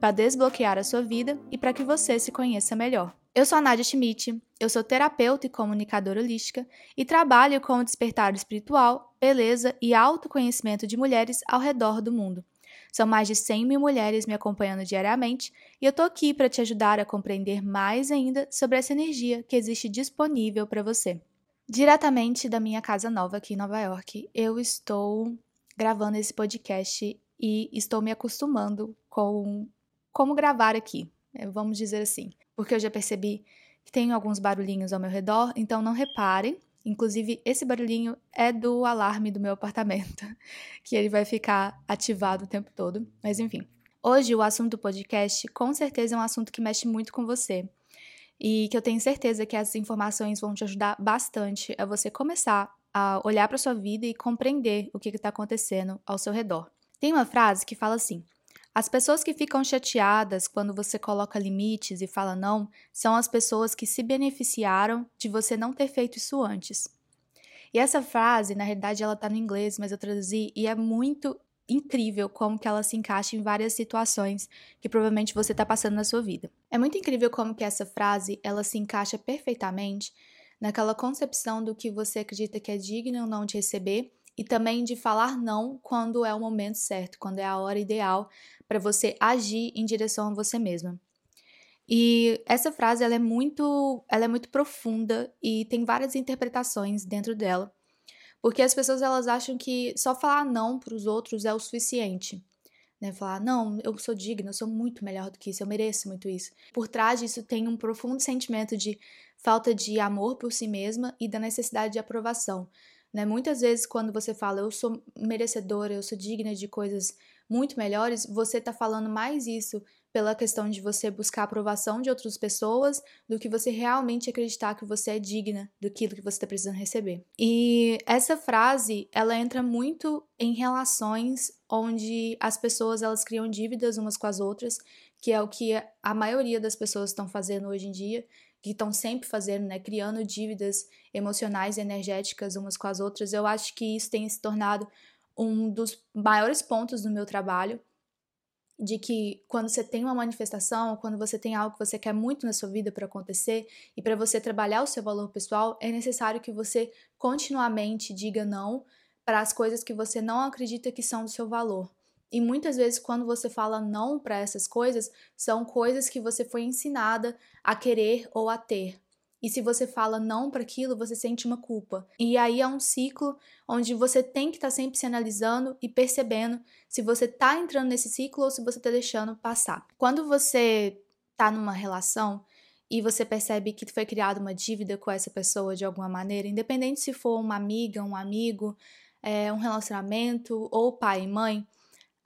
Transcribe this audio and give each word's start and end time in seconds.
para 0.00 0.10
desbloquear 0.10 0.78
a 0.78 0.84
sua 0.84 1.02
vida 1.02 1.38
e 1.50 1.58
para 1.58 1.72
que 1.72 1.84
você 1.84 2.18
se 2.18 2.30
conheça 2.30 2.76
melhor. 2.76 3.14
Eu 3.34 3.44
sou 3.44 3.58
a 3.58 3.60
Nadia 3.60 3.84
Schmidt, 3.84 4.40
eu 4.58 4.68
sou 4.68 4.82
terapeuta 4.82 5.46
e 5.46 5.50
comunicadora 5.50 6.20
holística 6.20 6.66
e 6.96 7.04
trabalho 7.04 7.60
com 7.60 7.74
o 7.74 7.84
despertar 7.84 8.34
espiritual, 8.34 9.14
beleza 9.20 9.74
e 9.80 9.92
autoconhecimento 9.92 10.86
de 10.86 10.96
mulheres 10.96 11.40
ao 11.46 11.60
redor 11.60 12.00
do 12.00 12.10
mundo. 12.10 12.42
São 12.90 13.06
mais 13.06 13.28
de 13.28 13.34
100 13.34 13.66
mil 13.66 13.78
mulheres 13.78 14.24
me 14.24 14.32
acompanhando 14.32 14.86
diariamente 14.86 15.52
e 15.80 15.84
eu 15.84 15.92
tô 15.92 16.00
aqui 16.00 16.32
para 16.32 16.48
te 16.48 16.62
ajudar 16.62 16.98
a 16.98 17.04
compreender 17.04 17.62
mais 17.62 18.10
ainda 18.10 18.48
sobre 18.50 18.78
essa 18.78 18.94
energia 18.94 19.42
que 19.42 19.54
existe 19.54 19.86
disponível 19.86 20.66
para 20.66 20.82
você. 20.82 21.20
Diretamente 21.68 22.48
da 22.48 22.58
minha 22.58 22.80
casa 22.80 23.10
nova 23.10 23.36
aqui 23.36 23.52
em 23.52 23.58
Nova 23.58 23.78
York, 23.78 24.30
eu 24.32 24.58
estou 24.58 25.36
gravando 25.76 26.16
esse 26.16 26.32
podcast 26.32 27.20
e 27.38 27.68
estou 27.70 28.00
me 28.00 28.10
acostumando 28.10 28.96
com 29.10 29.68
como 30.16 30.34
gravar 30.34 30.74
aqui, 30.74 31.12
né, 31.30 31.46
vamos 31.46 31.76
dizer 31.76 32.00
assim. 32.00 32.30
Porque 32.54 32.74
eu 32.74 32.80
já 32.80 32.90
percebi 32.90 33.44
que 33.84 33.92
tem 33.92 34.12
alguns 34.12 34.38
barulhinhos 34.38 34.94
ao 34.94 34.98
meu 34.98 35.10
redor, 35.10 35.52
então 35.54 35.82
não 35.82 35.92
reparem. 35.92 36.58
Inclusive, 36.86 37.42
esse 37.44 37.66
barulhinho 37.66 38.16
é 38.32 38.50
do 38.50 38.86
alarme 38.86 39.30
do 39.30 39.38
meu 39.38 39.52
apartamento, 39.52 40.24
que 40.82 40.96
ele 40.96 41.10
vai 41.10 41.26
ficar 41.26 41.78
ativado 41.86 42.44
o 42.44 42.46
tempo 42.46 42.70
todo. 42.74 43.06
Mas 43.22 43.38
enfim. 43.38 43.68
Hoje, 44.02 44.34
o 44.34 44.40
assunto 44.40 44.70
do 44.70 44.78
podcast 44.78 45.46
com 45.48 45.74
certeza 45.74 46.14
é 46.14 46.18
um 46.18 46.22
assunto 46.22 46.50
que 46.50 46.62
mexe 46.62 46.88
muito 46.88 47.12
com 47.12 47.26
você. 47.26 47.68
E 48.40 48.70
que 48.70 48.76
eu 48.76 48.80
tenho 48.80 48.98
certeza 48.98 49.44
que 49.44 49.54
essas 49.54 49.74
informações 49.74 50.40
vão 50.40 50.54
te 50.54 50.64
ajudar 50.64 50.96
bastante 50.98 51.74
a 51.76 51.84
você 51.84 52.10
começar 52.10 52.72
a 52.94 53.20
olhar 53.22 53.46
para 53.48 53.58
sua 53.58 53.74
vida 53.74 54.06
e 54.06 54.14
compreender 54.14 54.88
o 54.94 54.98
que 54.98 55.10
está 55.10 55.28
acontecendo 55.28 56.00
ao 56.06 56.16
seu 56.16 56.32
redor. 56.32 56.70
Tem 56.98 57.12
uma 57.12 57.26
frase 57.26 57.66
que 57.66 57.74
fala 57.74 57.96
assim: 57.96 58.24
as 58.76 58.90
pessoas 58.90 59.24
que 59.24 59.32
ficam 59.32 59.64
chateadas 59.64 60.46
quando 60.46 60.74
você 60.74 60.98
coloca 60.98 61.38
limites 61.38 62.02
e 62.02 62.06
fala 62.06 62.36
não 62.36 62.68
são 62.92 63.16
as 63.16 63.26
pessoas 63.26 63.74
que 63.74 63.86
se 63.86 64.02
beneficiaram 64.02 65.08
de 65.16 65.30
você 65.30 65.56
não 65.56 65.72
ter 65.72 65.88
feito 65.88 66.18
isso 66.18 66.42
antes. 66.42 66.86
E 67.72 67.78
essa 67.78 68.02
frase, 68.02 68.54
na 68.54 68.64
realidade, 68.64 69.02
ela 69.02 69.16
tá 69.16 69.30
no 69.30 69.36
inglês, 69.36 69.78
mas 69.78 69.92
eu 69.92 69.96
traduzi 69.96 70.52
e 70.54 70.66
é 70.66 70.74
muito 70.74 71.40
incrível 71.66 72.28
como 72.28 72.58
que 72.58 72.68
ela 72.68 72.82
se 72.82 72.98
encaixa 72.98 73.34
em 73.34 73.40
várias 73.40 73.72
situações 73.72 74.46
que 74.78 74.90
provavelmente 74.90 75.32
você 75.32 75.52
está 75.52 75.64
passando 75.64 75.94
na 75.94 76.04
sua 76.04 76.20
vida. 76.20 76.50
É 76.70 76.76
muito 76.76 76.98
incrível 76.98 77.30
como 77.30 77.54
que 77.54 77.64
essa 77.64 77.86
frase 77.86 78.38
ela 78.42 78.62
se 78.62 78.76
encaixa 78.76 79.16
perfeitamente 79.16 80.12
naquela 80.60 80.94
concepção 80.94 81.64
do 81.64 81.74
que 81.74 81.90
você 81.90 82.18
acredita 82.18 82.60
que 82.60 82.70
é 82.70 82.76
digno 82.76 83.22
ou 83.22 83.26
não 83.26 83.46
de 83.46 83.56
receber 83.56 84.12
e 84.36 84.44
também 84.44 84.84
de 84.84 84.94
falar 84.94 85.36
não 85.36 85.78
quando 85.82 86.24
é 86.24 86.34
o 86.34 86.40
momento 86.40 86.76
certo, 86.76 87.18
quando 87.18 87.38
é 87.38 87.44
a 87.44 87.58
hora 87.58 87.78
ideal 87.78 88.28
para 88.68 88.78
você 88.78 89.16
agir 89.18 89.72
em 89.74 89.84
direção 89.84 90.28
a 90.28 90.34
você 90.34 90.58
mesma. 90.58 91.00
E 91.88 92.42
essa 92.46 92.72
frase 92.72 93.04
ela 93.04 93.14
é 93.14 93.18
muito, 93.18 94.04
ela 94.08 94.24
é 94.24 94.28
muito 94.28 94.48
profunda 94.48 95.32
e 95.42 95.64
tem 95.66 95.84
várias 95.84 96.14
interpretações 96.16 97.04
dentro 97.04 97.34
dela, 97.34 97.72
porque 98.42 98.60
as 98.60 98.74
pessoas 98.74 99.02
elas 99.02 99.28
acham 99.28 99.56
que 99.56 99.94
só 99.96 100.14
falar 100.14 100.44
não 100.44 100.78
para 100.78 100.94
os 100.94 101.06
outros 101.06 101.44
é 101.44 101.54
o 101.54 101.60
suficiente. 101.60 102.44
Né, 102.98 103.12
falar, 103.12 103.42
não, 103.42 103.78
eu 103.84 103.98
sou 103.98 104.14
digna, 104.14 104.48
eu 104.48 104.54
sou 104.54 104.66
muito 104.66 105.04
melhor 105.04 105.30
do 105.30 105.38
que 105.38 105.50
isso, 105.50 105.62
eu 105.62 105.66
mereço 105.66 106.08
muito 106.08 106.30
isso. 106.30 106.50
Por 106.72 106.88
trás 106.88 107.20
disso 107.20 107.42
tem 107.42 107.68
um 107.68 107.76
profundo 107.76 108.22
sentimento 108.22 108.74
de 108.74 108.98
falta 109.36 109.74
de 109.74 110.00
amor 110.00 110.36
por 110.36 110.50
si 110.50 110.66
mesma 110.66 111.14
e 111.20 111.28
da 111.28 111.38
necessidade 111.38 111.92
de 111.92 111.98
aprovação. 111.98 112.66
Né? 113.16 113.24
Muitas 113.24 113.62
vezes, 113.62 113.86
quando 113.86 114.12
você 114.12 114.34
fala 114.34 114.60
eu 114.60 114.70
sou 114.70 115.02
merecedora, 115.16 115.94
eu 115.94 116.02
sou 116.02 116.18
digna 116.18 116.54
de 116.54 116.68
coisas 116.68 117.16
muito 117.48 117.78
melhores, 117.78 118.26
você 118.26 118.58
está 118.58 118.74
falando 118.74 119.08
mais 119.08 119.46
isso 119.46 119.82
pela 120.12 120.34
questão 120.34 120.68
de 120.68 120.82
você 120.82 121.10
buscar 121.10 121.44
aprovação 121.44 122.02
de 122.02 122.10
outras 122.10 122.36
pessoas 122.36 123.02
do 123.26 123.38
que 123.38 123.48
você 123.48 123.70
realmente 123.70 124.28
acreditar 124.28 124.74
que 124.74 124.84
você 124.84 125.12
é 125.12 125.18
digna 125.18 125.70
daquilo 125.80 126.14
que 126.14 126.20
você 126.20 126.36
está 126.36 126.46
precisando 126.46 126.74
receber. 126.74 127.24
E 127.38 127.96
essa 128.04 128.36
frase, 128.36 129.08
ela 129.10 129.34
entra 129.34 129.62
muito 129.62 130.22
em 130.38 130.52
relações 130.52 131.50
onde 131.70 132.36
as 132.38 132.58
pessoas 132.58 133.00
elas 133.00 133.24
criam 133.24 133.48
dívidas 133.48 133.96
umas 133.96 134.18
com 134.18 134.26
as 134.26 134.40
outras, 134.40 134.76
que 135.22 135.32
é 135.32 135.40
o 135.40 135.48
que 135.48 135.72
a 136.02 136.14
maioria 136.14 136.60
das 136.60 136.76
pessoas 136.76 137.10
estão 137.10 137.26
fazendo 137.26 137.68
hoje 137.68 137.86
em 137.86 137.92
dia, 137.92 138.26
que 138.66 138.72
estão 138.72 138.92
sempre 138.92 139.28
fazendo, 139.28 139.64
né, 139.66 139.78
criando 139.78 140.24
dívidas 140.24 140.88
emocionais 141.14 141.76
e 141.76 141.80
energéticas 141.80 142.56
umas 142.56 142.76
com 142.76 142.88
as 142.88 142.98
outras. 142.98 143.32
Eu 143.32 143.46
acho 143.46 143.72
que 143.76 143.94
isso 143.94 144.10
tem 144.10 144.28
se 144.28 144.40
tornado 144.40 144.88
um 145.38 145.70
dos 145.70 146.02
maiores 146.12 146.62
pontos 146.62 147.02
do 147.02 147.08
meu 147.08 147.24
trabalho, 147.24 147.78
de 148.76 148.98
que 148.98 149.40
quando 149.46 149.68
você 149.68 149.84
tem 149.84 150.02
uma 150.02 150.16
manifestação, 150.16 150.96
quando 150.96 151.16
você 151.16 151.38
tem 151.38 151.54
algo 151.54 151.74
que 151.74 151.86
você 151.86 151.96
quer 151.96 152.12
muito 152.12 152.44
na 152.44 152.52
sua 152.52 152.68
vida 152.68 152.90
para 152.90 153.06
acontecer 153.06 153.68
e 153.96 154.02
para 154.02 154.16
você 154.16 154.40
trabalhar 154.40 154.82
o 154.82 154.86
seu 154.86 155.02
valor 155.02 155.28
pessoal, 155.28 155.78
é 155.80 155.92
necessário 155.92 156.40
que 156.40 156.50
você 156.50 156.92
continuamente 157.16 158.12
diga 158.12 158.44
não 158.44 158.84
para 159.24 159.40
as 159.40 159.52
coisas 159.52 159.84
que 159.84 159.94
você 159.94 160.20
não 160.20 160.40
acredita 160.40 160.90
que 160.90 161.04
são 161.04 161.24
do 161.24 161.30
seu 161.30 161.48
valor. 161.48 161.95
E 162.30 162.40
muitas 162.40 162.76
vezes, 162.76 162.98
quando 162.98 163.24
você 163.24 163.48
fala 163.48 163.80
não 163.80 164.18
para 164.18 164.38
essas 164.38 164.66
coisas, 164.66 165.10
são 165.36 165.64
coisas 165.64 166.08
que 166.08 166.20
você 166.20 166.44
foi 166.44 166.62
ensinada 166.62 167.36
a 167.62 167.74
querer 167.74 168.28
ou 168.32 168.48
a 168.48 168.58
ter. 168.58 169.00
E 169.42 169.48
se 169.48 169.60
você 169.60 169.86
fala 169.86 170.18
não 170.18 170.50
para 170.50 170.62
aquilo, 170.62 170.96
você 170.96 171.14
sente 171.14 171.46
uma 171.46 171.56
culpa. 171.56 172.08
E 172.18 172.36
aí 172.36 172.60
é 172.60 172.66
um 172.66 172.80
ciclo 172.80 173.38
onde 173.68 173.94
você 173.94 174.22
tem 174.22 174.50
que 174.50 174.56
estar 174.56 174.68
tá 174.68 174.72
sempre 174.72 174.98
se 174.98 175.06
analisando 175.06 175.76
e 175.80 175.88
percebendo 175.88 176.60
se 176.88 177.02
você 177.02 177.26
está 177.26 177.56
entrando 177.56 177.88
nesse 177.88 178.08
ciclo 178.08 178.44
ou 178.44 178.50
se 178.50 178.64
você 178.64 178.78
está 178.78 178.90
deixando 178.90 179.36
passar. 179.36 179.86
Quando 179.98 180.26
você 180.26 181.00
está 181.32 181.50
numa 181.50 181.72
relação 181.72 182.44
e 182.90 183.02
você 183.02 183.24
percebe 183.24 183.72
que 183.72 183.84
foi 183.86 184.06
criada 184.06 184.40
uma 184.40 184.54
dívida 184.54 184.96
com 184.96 185.10
essa 185.10 185.30
pessoa 185.30 185.76
de 185.76 185.84
alguma 185.84 186.08
maneira, 186.08 186.48
independente 186.48 187.00
se 187.00 187.12
for 187.12 187.38
uma 187.38 187.56
amiga, 187.56 188.02
um 188.02 188.16
amigo, 188.16 188.76
é, 189.22 189.52
um 189.52 189.58
relacionamento 189.58 190.68
ou 190.72 190.92
pai 190.92 191.22
e 191.22 191.26
mãe, 191.26 191.66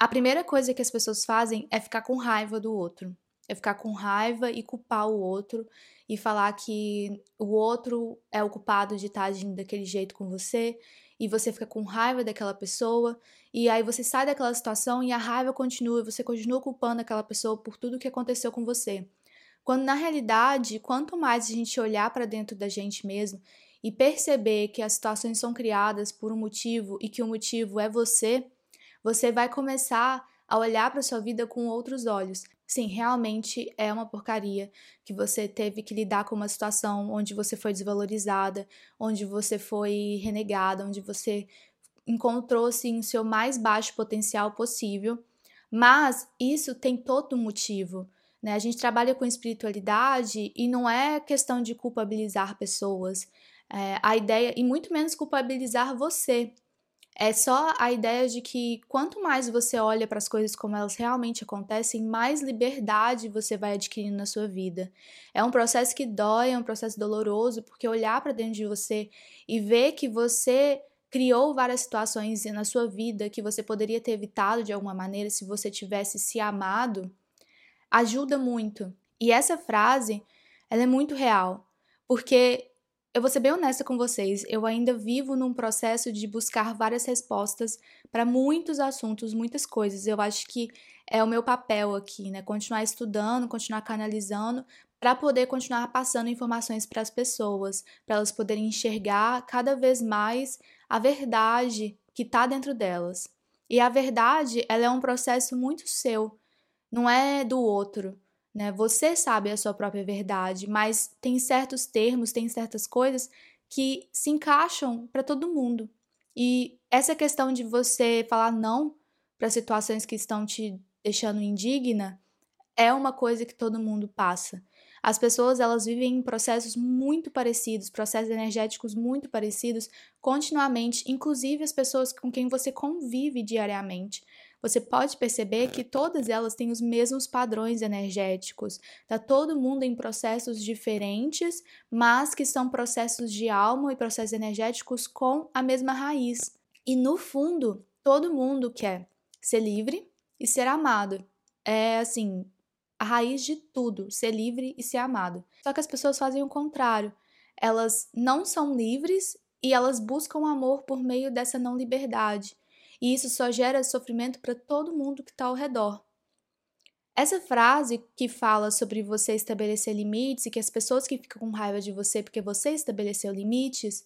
a 0.00 0.08
primeira 0.08 0.42
coisa 0.42 0.72
que 0.72 0.80
as 0.80 0.90
pessoas 0.90 1.26
fazem 1.26 1.68
é 1.70 1.78
ficar 1.78 2.00
com 2.00 2.16
raiva 2.16 2.58
do 2.58 2.72
outro. 2.72 3.14
É 3.46 3.54
ficar 3.54 3.74
com 3.74 3.92
raiva 3.92 4.50
e 4.50 4.62
culpar 4.62 5.06
o 5.06 5.20
outro 5.20 5.68
e 6.08 6.16
falar 6.16 6.50
que 6.54 7.22
o 7.38 7.48
outro 7.48 8.18
é 8.32 8.42
o 8.42 8.48
culpado 8.48 8.96
de 8.96 9.08
estar 9.08 9.24
agindo 9.24 9.54
daquele 9.54 9.84
jeito 9.84 10.14
com 10.14 10.26
você 10.30 10.78
e 11.18 11.28
você 11.28 11.52
fica 11.52 11.66
com 11.66 11.82
raiva 11.82 12.24
daquela 12.24 12.54
pessoa 12.54 13.20
e 13.52 13.68
aí 13.68 13.82
você 13.82 14.02
sai 14.02 14.24
daquela 14.24 14.54
situação 14.54 15.02
e 15.02 15.12
a 15.12 15.18
raiva 15.18 15.52
continua, 15.52 16.02
você 16.02 16.24
continua 16.24 16.62
culpando 16.62 17.02
aquela 17.02 17.22
pessoa 17.22 17.58
por 17.58 17.76
tudo 17.76 17.98
que 17.98 18.08
aconteceu 18.08 18.50
com 18.50 18.64
você. 18.64 19.06
Quando 19.62 19.82
na 19.82 19.92
realidade, 19.92 20.78
quanto 20.78 21.14
mais 21.14 21.44
a 21.44 21.48
gente 21.48 21.78
olhar 21.78 22.10
para 22.10 22.24
dentro 22.24 22.56
da 22.56 22.70
gente 22.70 23.06
mesmo 23.06 23.38
e 23.84 23.92
perceber 23.92 24.68
que 24.68 24.80
as 24.80 24.94
situações 24.94 25.38
são 25.38 25.52
criadas 25.52 26.10
por 26.10 26.32
um 26.32 26.38
motivo 26.38 26.96
e 27.02 27.08
que 27.10 27.22
o 27.22 27.26
motivo 27.26 27.78
é 27.78 27.86
você, 27.86 28.46
você 29.02 29.32
vai 29.32 29.48
começar 29.48 30.26
a 30.46 30.58
olhar 30.58 30.90
para 30.90 31.02
sua 31.02 31.20
vida 31.20 31.46
com 31.46 31.66
outros 31.66 32.06
olhos. 32.06 32.42
Sim, 32.66 32.86
realmente 32.86 33.72
é 33.76 33.92
uma 33.92 34.06
porcaria 34.06 34.70
que 35.04 35.12
você 35.12 35.48
teve 35.48 35.82
que 35.82 35.94
lidar 35.94 36.24
com 36.24 36.36
uma 36.36 36.48
situação 36.48 37.10
onde 37.10 37.34
você 37.34 37.56
foi 37.56 37.72
desvalorizada, 37.72 38.66
onde 38.98 39.24
você 39.24 39.58
foi 39.58 40.20
renegada, 40.22 40.84
onde 40.84 41.00
você 41.00 41.48
encontrou-se 42.06 42.88
em 42.88 43.02
seu 43.02 43.24
mais 43.24 43.56
baixo 43.56 43.94
potencial 43.94 44.52
possível. 44.52 45.22
Mas 45.70 46.28
isso 46.38 46.74
tem 46.74 46.96
todo 46.96 47.36
um 47.36 47.38
motivo. 47.38 48.08
Né? 48.42 48.54
A 48.54 48.58
gente 48.58 48.78
trabalha 48.78 49.14
com 49.14 49.24
espiritualidade 49.24 50.52
e 50.56 50.66
não 50.68 50.88
é 50.88 51.20
questão 51.20 51.62
de 51.62 51.74
culpabilizar 51.74 52.58
pessoas. 52.58 53.28
É, 53.72 53.98
a 54.02 54.16
ideia, 54.16 54.52
e 54.56 54.64
muito 54.64 54.92
menos 54.92 55.14
culpabilizar 55.14 55.96
você 55.96 56.52
É 57.22 57.34
só 57.34 57.74
a 57.78 57.92
ideia 57.92 58.26
de 58.26 58.40
que 58.40 58.80
quanto 58.88 59.22
mais 59.22 59.46
você 59.46 59.78
olha 59.78 60.06
para 60.06 60.16
as 60.16 60.26
coisas 60.26 60.56
como 60.56 60.74
elas 60.74 60.96
realmente 60.96 61.44
acontecem, 61.44 62.02
mais 62.02 62.40
liberdade 62.40 63.28
você 63.28 63.58
vai 63.58 63.74
adquirindo 63.74 64.16
na 64.16 64.24
sua 64.24 64.48
vida. 64.48 64.90
É 65.34 65.44
um 65.44 65.50
processo 65.50 65.94
que 65.94 66.06
dói, 66.06 66.52
é 66.52 66.56
um 66.56 66.62
processo 66.62 66.98
doloroso, 66.98 67.62
porque 67.62 67.86
olhar 67.86 68.18
para 68.22 68.32
dentro 68.32 68.54
de 68.54 68.66
você 68.66 69.10
e 69.46 69.60
ver 69.60 69.92
que 69.92 70.08
você 70.08 70.80
criou 71.10 71.54
várias 71.54 71.82
situações 71.82 72.46
na 72.46 72.64
sua 72.64 72.88
vida 72.88 73.28
que 73.28 73.42
você 73.42 73.62
poderia 73.62 74.00
ter 74.00 74.12
evitado 74.12 74.64
de 74.64 74.72
alguma 74.72 74.94
maneira 74.94 75.28
se 75.28 75.44
você 75.44 75.70
tivesse 75.70 76.18
se 76.18 76.40
amado, 76.40 77.14
ajuda 77.90 78.38
muito. 78.38 78.96
E 79.20 79.30
essa 79.30 79.58
frase, 79.58 80.22
ela 80.70 80.84
é 80.84 80.86
muito 80.86 81.14
real, 81.14 81.68
porque 82.08 82.69
eu 83.12 83.20
vou 83.20 83.28
ser 83.30 83.40
bem 83.40 83.52
honesta 83.52 83.82
com 83.82 83.96
vocês, 83.96 84.44
eu 84.48 84.64
ainda 84.64 84.96
vivo 84.96 85.34
num 85.34 85.52
processo 85.52 86.12
de 86.12 86.26
buscar 86.28 86.74
várias 86.74 87.04
respostas 87.04 87.76
para 88.10 88.24
muitos 88.24 88.78
assuntos, 88.78 89.34
muitas 89.34 89.66
coisas. 89.66 90.06
Eu 90.06 90.20
acho 90.20 90.46
que 90.46 90.68
é 91.10 91.22
o 91.22 91.26
meu 91.26 91.42
papel 91.42 91.94
aqui, 91.96 92.30
né? 92.30 92.40
Continuar 92.40 92.84
estudando, 92.84 93.48
continuar 93.48 93.82
canalizando, 93.82 94.64
para 95.00 95.14
poder 95.16 95.46
continuar 95.46 95.88
passando 95.88 96.28
informações 96.28 96.86
para 96.86 97.02
as 97.02 97.10
pessoas, 97.10 97.82
para 98.06 98.16
elas 98.16 98.30
poderem 98.30 98.66
enxergar 98.68 99.44
cada 99.46 99.74
vez 99.74 100.00
mais 100.00 100.58
a 100.88 100.98
verdade 100.98 101.98
que 102.14 102.22
está 102.22 102.46
dentro 102.46 102.74
delas. 102.74 103.26
E 103.68 103.80
a 103.80 103.88
verdade, 103.88 104.64
ela 104.68 104.84
é 104.84 104.90
um 104.90 105.00
processo 105.00 105.56
muito 105.56 105.88
seu, 105.88 106.38
não 106.92 107.10
é 107.10 107.44
do 107.44 107.60
outro 107.60 108.16
né? 108.54 108.72
Você 108.72 109.14
sabe 109.14 109.50
a 109.50 109.56
sua 109.56 109.72
própria 109.72 110.04
verdade, 110.04 110.68
mas 110.68 111.10
tem 111.20 111.38
certos 111.38 111.86
termos, 111.86 112.32
tem 112.32 112.48
certas 112.48 112.86
coisas 112.86 113.30
que 113.68 114.08
se 114.12 114.30
encaixam 114.30 115.06
para 115.12 115.22
todo 115.22 115.52
mundo. 115.52 115.88
E 116.36 116.78
essa 116.90 117.14
questão 117.14 117.52
de 117.52 117.62
você 117.62 118.26
falar 118.28 118.52
não 118.52 118.96
para 119.38 119.50
situações 119.50 120.04
que 120.04 120.14
estão 120.14 120.44
te 120.44 120.78
deixando 121.02 121.40
indigna 121.40 122.20
é 122.76 122.92
uma 122.92 123.12
coisa 123.12 123.44
que 123.44 123.54
todo 123.54 123.78
mundo 123.78 124.08
passa. 124.08 124.62
As 125.02 125.18
pessoas 125.18 125.60
elas 125.60 125.86
vivem 125.86 126.16
em 126.16 126.22
processos 126.22 126.76
muito 126.76 127.30
parecidos, 127.30 127.88
processos 127.88 128.30
energéticos 128.30 128.94
muito 128.94 129.30
parecidos 129.30 129.88
continuamente, 130.20 131.10
inclusive 131.10 131.64
as 131.64 131.72
pessoas 131.72 132.12
com 132.12 132.30
quem 132.30 132.48
você 132.48 132.70
convive 132.70 133.42
diariamente 133.42 134.22
você 134.62 134.80
pode 134.80 135.16
perceber 135.16 135.70
que 135.70 135.82
todas 135.82 136.28
elas 136.28 136.54
têm 136.54 136.70
os 136.70 136.80
mesmos 136.80 137.26
padrões 137.26 137.80
energéticos. 137.80 138.78
Tá 139.06 139.18
todo 139.18 139.58
mundo 139.58 139.84
em 139.84 139.96
processos 139.96 140.62
diferentes, 140.62 141.62
mas 141.90 142.34
que 142.34 142.44
são 142.44 142.68
processos 142.68 143.32
de 143.32 143.48
alma 143.48 143.92
e 143.92 143.96
processos 143.96 144.32
energéticos 144.32 145.06
com 145.06 145.48
a 145.54 145.62
mesma 145.62 145.92
raiz. 145.92 146.54
E 146.86 146.94
no 146.94 147.16
fundo, 147.16 147.84
todo 148.02 148.34
mundo 148.34 148.70
quer 148.70 149.08
ser 149.40 149.60
livre 149.60 150.10
e 150.38 150.46
ser 150.46 150.66
amado. 150.66 151.24
É 151.64 151.98
assim, 151.98 152.44
a 152.98 153.04
raiz 153.04 153.42
de 153.44 153.56
tudo, 153.56 154.10
ser 154.10 154.30
livre 154.30 154.74
e 154.76 154.82
ser 154.82 154.98
amado. 154.98 155.42
Só 155.62 155.72
que 155.72 155.80
as 155.80 155.86
pessoas 155.86 156.18
fazem 156.18 156.42
o 156.42 156.48
contrário. 156.48 157.12
Elas 157.58 158.08
não 158.14 158.44
são 158.44 158.74
livres 158.74 159.38
e 159.62 159.72
elas 159.72 160.00
buscam 160.00 160.46
amor 160.46 160.82
por 160.82 161.02
meio 161.02 161.30
dessa 161.30 161.58
não 161.58 161.76
liberdade 161.76 162.56
e 163.00 163.14
isso 163.14 163.28
só 163.30 163.50
gera 163.50 163.82
sofrimento 163.82 164.40
para 164.40 164.54
todo 164.54 164.96
mundo 164.96 165.22
que 165.22 165.30
está 165.30 165.46
ao 165.46 165.54
redor. 165.54 166.04
Essa 167.16 167.40
frase 167.40 168.04
que 168.16 168.28
fala 168.28 168.70
sobre 168.70 169.02
você 169.02 169.34
estabelecer 169.34 169.94
limites 169.94 170.46
e 170.46 170.50
que 170.50 170.58
as 170.58 170.70
pessoas 170.70 171.06
que 171.06 171.18
ficam 171.18 171.40
com 171.40 171.50
raiva 171.50 171.80
de 171.80 171.92
você 171.92 172.22
porque 172.22 172.40
você 172.40 172.70
estabeleceu 172.70 173.32
limites 173.32 174.04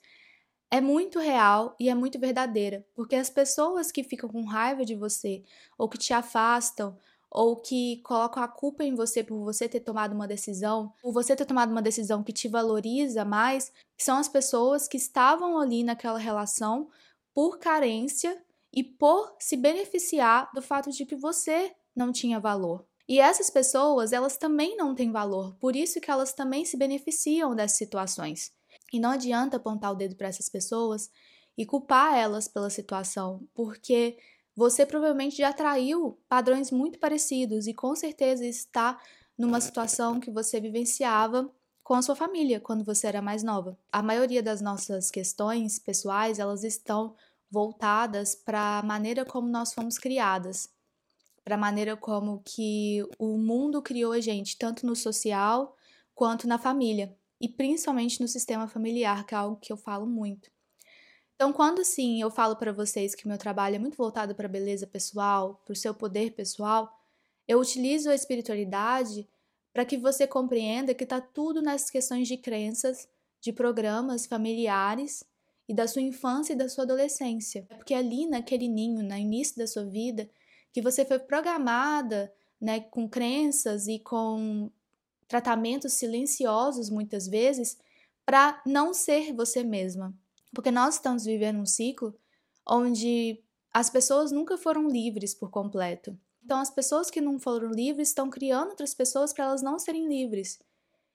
é 0.70 0.81
muito 0.81 1.19
real 1.20 1.76
e 1.79 1.88
é 1.88 1.94
muito 1.94 2.19
verdadeira, 2.19 2.85
porque 2.94 3.14
as 3.14 3.31
pessoas 3.31 3.93
que 3.93 4.02
ficam 4.02 4.29
com 4.29 4.44
raiva 4.44 4.85
de 4.85 4.94
você 4.94 5.44
ou 5.79 5.88
que 5.88 5.99
te 5.99 6.12
afastam 6.12 6.99
ou 7.31 7.56
que 7.56 8.00
colocam 8.02 8.43
a 8.43 8.49
culpa 8.49 8.85
em 8.85 8.94
você 8.94 9.23
por 9.23 9.38
você 9.44 9.69
ter 9.69 9.81
tomado 9.81 10.14
uma 10.14 10.26
decisão, 10.26 10.93
por 11.02 11.12
você 11.12 11.37
ter 11.37 11.44
tomado 11.44 11.70
uma 11.70 11.82
decisão 11.82 12.23
que 12.23 12.32
te 12.32 12.49
valoriza 12.49 13.25
mais, 13.25 13.73
são 13.99 14.19
as 14.19 14.29
pessoas 14.29 14.88
que 14.88 14.97
estavam 14.97 15.58
ali 15.58 15.85
naquela 15.85 16.19
relação 16.19 16.88
por 17.35 17.58
carência 17.58 18.44
e 18.75 18.82
por 18.82 19.37
se 19.38 19.56
beneficiar 19.56 20.50
do 20.53 20.61
fato 20.61 20.91
de 20.91 21.06
que 21.06 21.15
você 21.15 21.73
não 21.94 22.11
tinha 22.11 22.41
valor. 22.41 22.85
E 23.09 23.21
essas 23.21 23.50
pessoas, 23.50 24.12
elas 24.12 24.37
também 24.37 24.76
não 24.76 24.94
têm 24.94 25.12
valor, 25.12 25.55
por 25.61 25.76
isso 25.76 26.00
que 26.00 26.11
elas 26.11 26.32
também 26.32 26.65
se 26.65 26.76
beneficiam 26.76 27.55
dessas 27.55 27.76
situações. 27.76 28.50
E 28.93 28.99
não 28.99 29.11
adianta 29.11 29.59
apontar 29.59 29.93
o 29.93 29.94
dedo 29.94 30.17
para 30.17 30.29
essas 30.29 30.49
pessoas 30.49 31.11
e 31.56 31.65
culpar 31.65 32.15
elas 32.17 32.49
pela 32.49 32.71
situação, 32.71 33.47
porque 33.55 34.17
você 34.56 34.87
provavelmente 34.87 35.37
já 35.37 35.50
atraiu 35.50 36.19
padrões 36.29 36.71
muito 36.71 36.99
parecidos 36.99 37.67
e 37.67 37.75
com 37.75 37.94
certeza 37.94 38.44
está 38.44 39.00
numa 39.37 39.61
situação 39.61 40.19
que 40.19 40.31
você 40.31 40.61
vivenciava 40.61 41.50
com 41.82 41.94
a 41.94 42.03
sua 42.03 42.17
família 42.17 42.61
quando 42.61 42.85
você 42.85 43.06
era 43.06 43.21
mais 43.21 43.43
nova. 43.43 43.76
A 43.93 44.03
maioria 44.03 44.43
das 44.43 44.61
nossas 44.61 45.11
questões 45.11 45.79
pessoais, 45.79 46.38
elas 46.38 46.65
estão 46.65 47.15
voltadas 47.55 48.35
para 48.35 48.81
a 48.81 48.83
maneira 48.83 49.25
como 49.25 49.49
nós 49.49 49.73
fomos 49.73 49.97
criadas, 49.97 50.69
para 51.45 51.55
a 51.55 51.59
maneira 51.59 51.97
como 51.97 52.43
que 52.45 53.06
o 53.17 53.39
mundo 53.39 53.81
criou 53.81 54.12
a 54.12 54.21
gente, 54.21 54.59
tanto 54.59 54.85
no 54.85 54.97
social 54.97 55.77
quanto 56.15 56.49
na 56.49 56.59
família, 56.59 57.17
e 57.41 57.49
principalmente 57.49 58.21
no 58.21 58.27
sistema 58.27 58.67
familiar, 58.67 59.25
que 59.25 59.35
é 59.35 59.39
algo 59.39 59.56
que 59.56 59.73
eu 59.73 59.77
falo 59.77 60.05
muito. 60.05 60.51
Então, 61.37 61.53
quando 61.53 61.81
assim 61.81 62.21
eu 62.21 62.31
falo 62.31 62.56
para 62.56 62.73
vocês 62.73 63.15
que 63.15 63.29
meu 63.29 63.39
trabalho 63.39 63.77
é 63.77 63.79
muito 63.79 63.97
voltado 63.97 64.35
para 64.35 64.47
a 64.47 64.50
beleza 64.50 64.87
pessoal, 64.87 65.62
para 65.65 65.73
o 65.73 65.77
seu 65.77 65.95
poder 65.95 66.33
pessoal, 66.33 66.93
eu 67.47 67.61
utilizo 67.61 68.11
a 68.11 68.15
espiritualidade 68.15 69.29
para 69.73 69.85
que 69.85 69.97
você 69.97 70.27
compreenda 70.27 70.95
que 70.95 71.05
está 71.05 71.21
tudo 71.21 71.62
nas 71.62 71.91
questões 71.91 72.27
de 72.27 72.37
crenças, 72.37 73.09
de 73.41 73.53
programas 73.53 74.27
familiares 74.27 75.25
e 75.69 75.75
da 75.75 75.87
sua 75.87 76.02
infância 76.02 76.52
e 76.52 76.56
da 76.56 76.69
sua 76.69 76.84
adolescência. 76.84 77.66
É 77.70 77.75
porque 77.75 77.94
ali 77.94 78.26
naquele 78.26 78.69
ninho, 78.69 79.02
no 79.02 79.16
início 79.16 79.56
da 79.56 79.66
sua 79.66 79.84
vida, 79.84 80.28
que 80.72 80.82
você 80.82 81.05
foi 81.05 81.19
programada, 81.19 82.32
né, 82.61 82.81
com 82.81 83.08
crenças 83.08 83.87
e 83.87 83.99
com 83.99 84.70
tratamentos 85.26 85.94
silenciosos 85.94 86.90
muitas 86.90 87.26
vezes 87.26 87.78
para 88.25 88.62
não 88.66 88.94
ser 88.94 89.33
você 89.33 89.62
mesma. 89.62 90.14
Porque 90.54 90.71
nós 90.71 90.94
estamos 90.94 91.25
vivendo 91.25 91.59
um 91.59 91.66
ciclo 91.66 92.14
onde 92.66 93.42
as 93.73 93.90
pessoas 93.90 94.30
nunca 94.30 94.56
foram 94.56 94.88
livres 94.88 95.35
por 95.35 95.50
completo. 95.50 96.16
Então 96.44 96.59
as 96.59 96.71
pessoas 96.71 97.11
que 97.11 97.21
não 97.21 97.38
foram 97.38 97.71
livres 97.71 98.09
estão 98.09 98.30
criando 98.30 98.71
outras 98.71 98.94
pessoas 98.94 99.33
para 99.33 99.44
elas 99.44 99.62
não 99.62 99.78
serem 99.78 100.06
livres. 100.06 100.59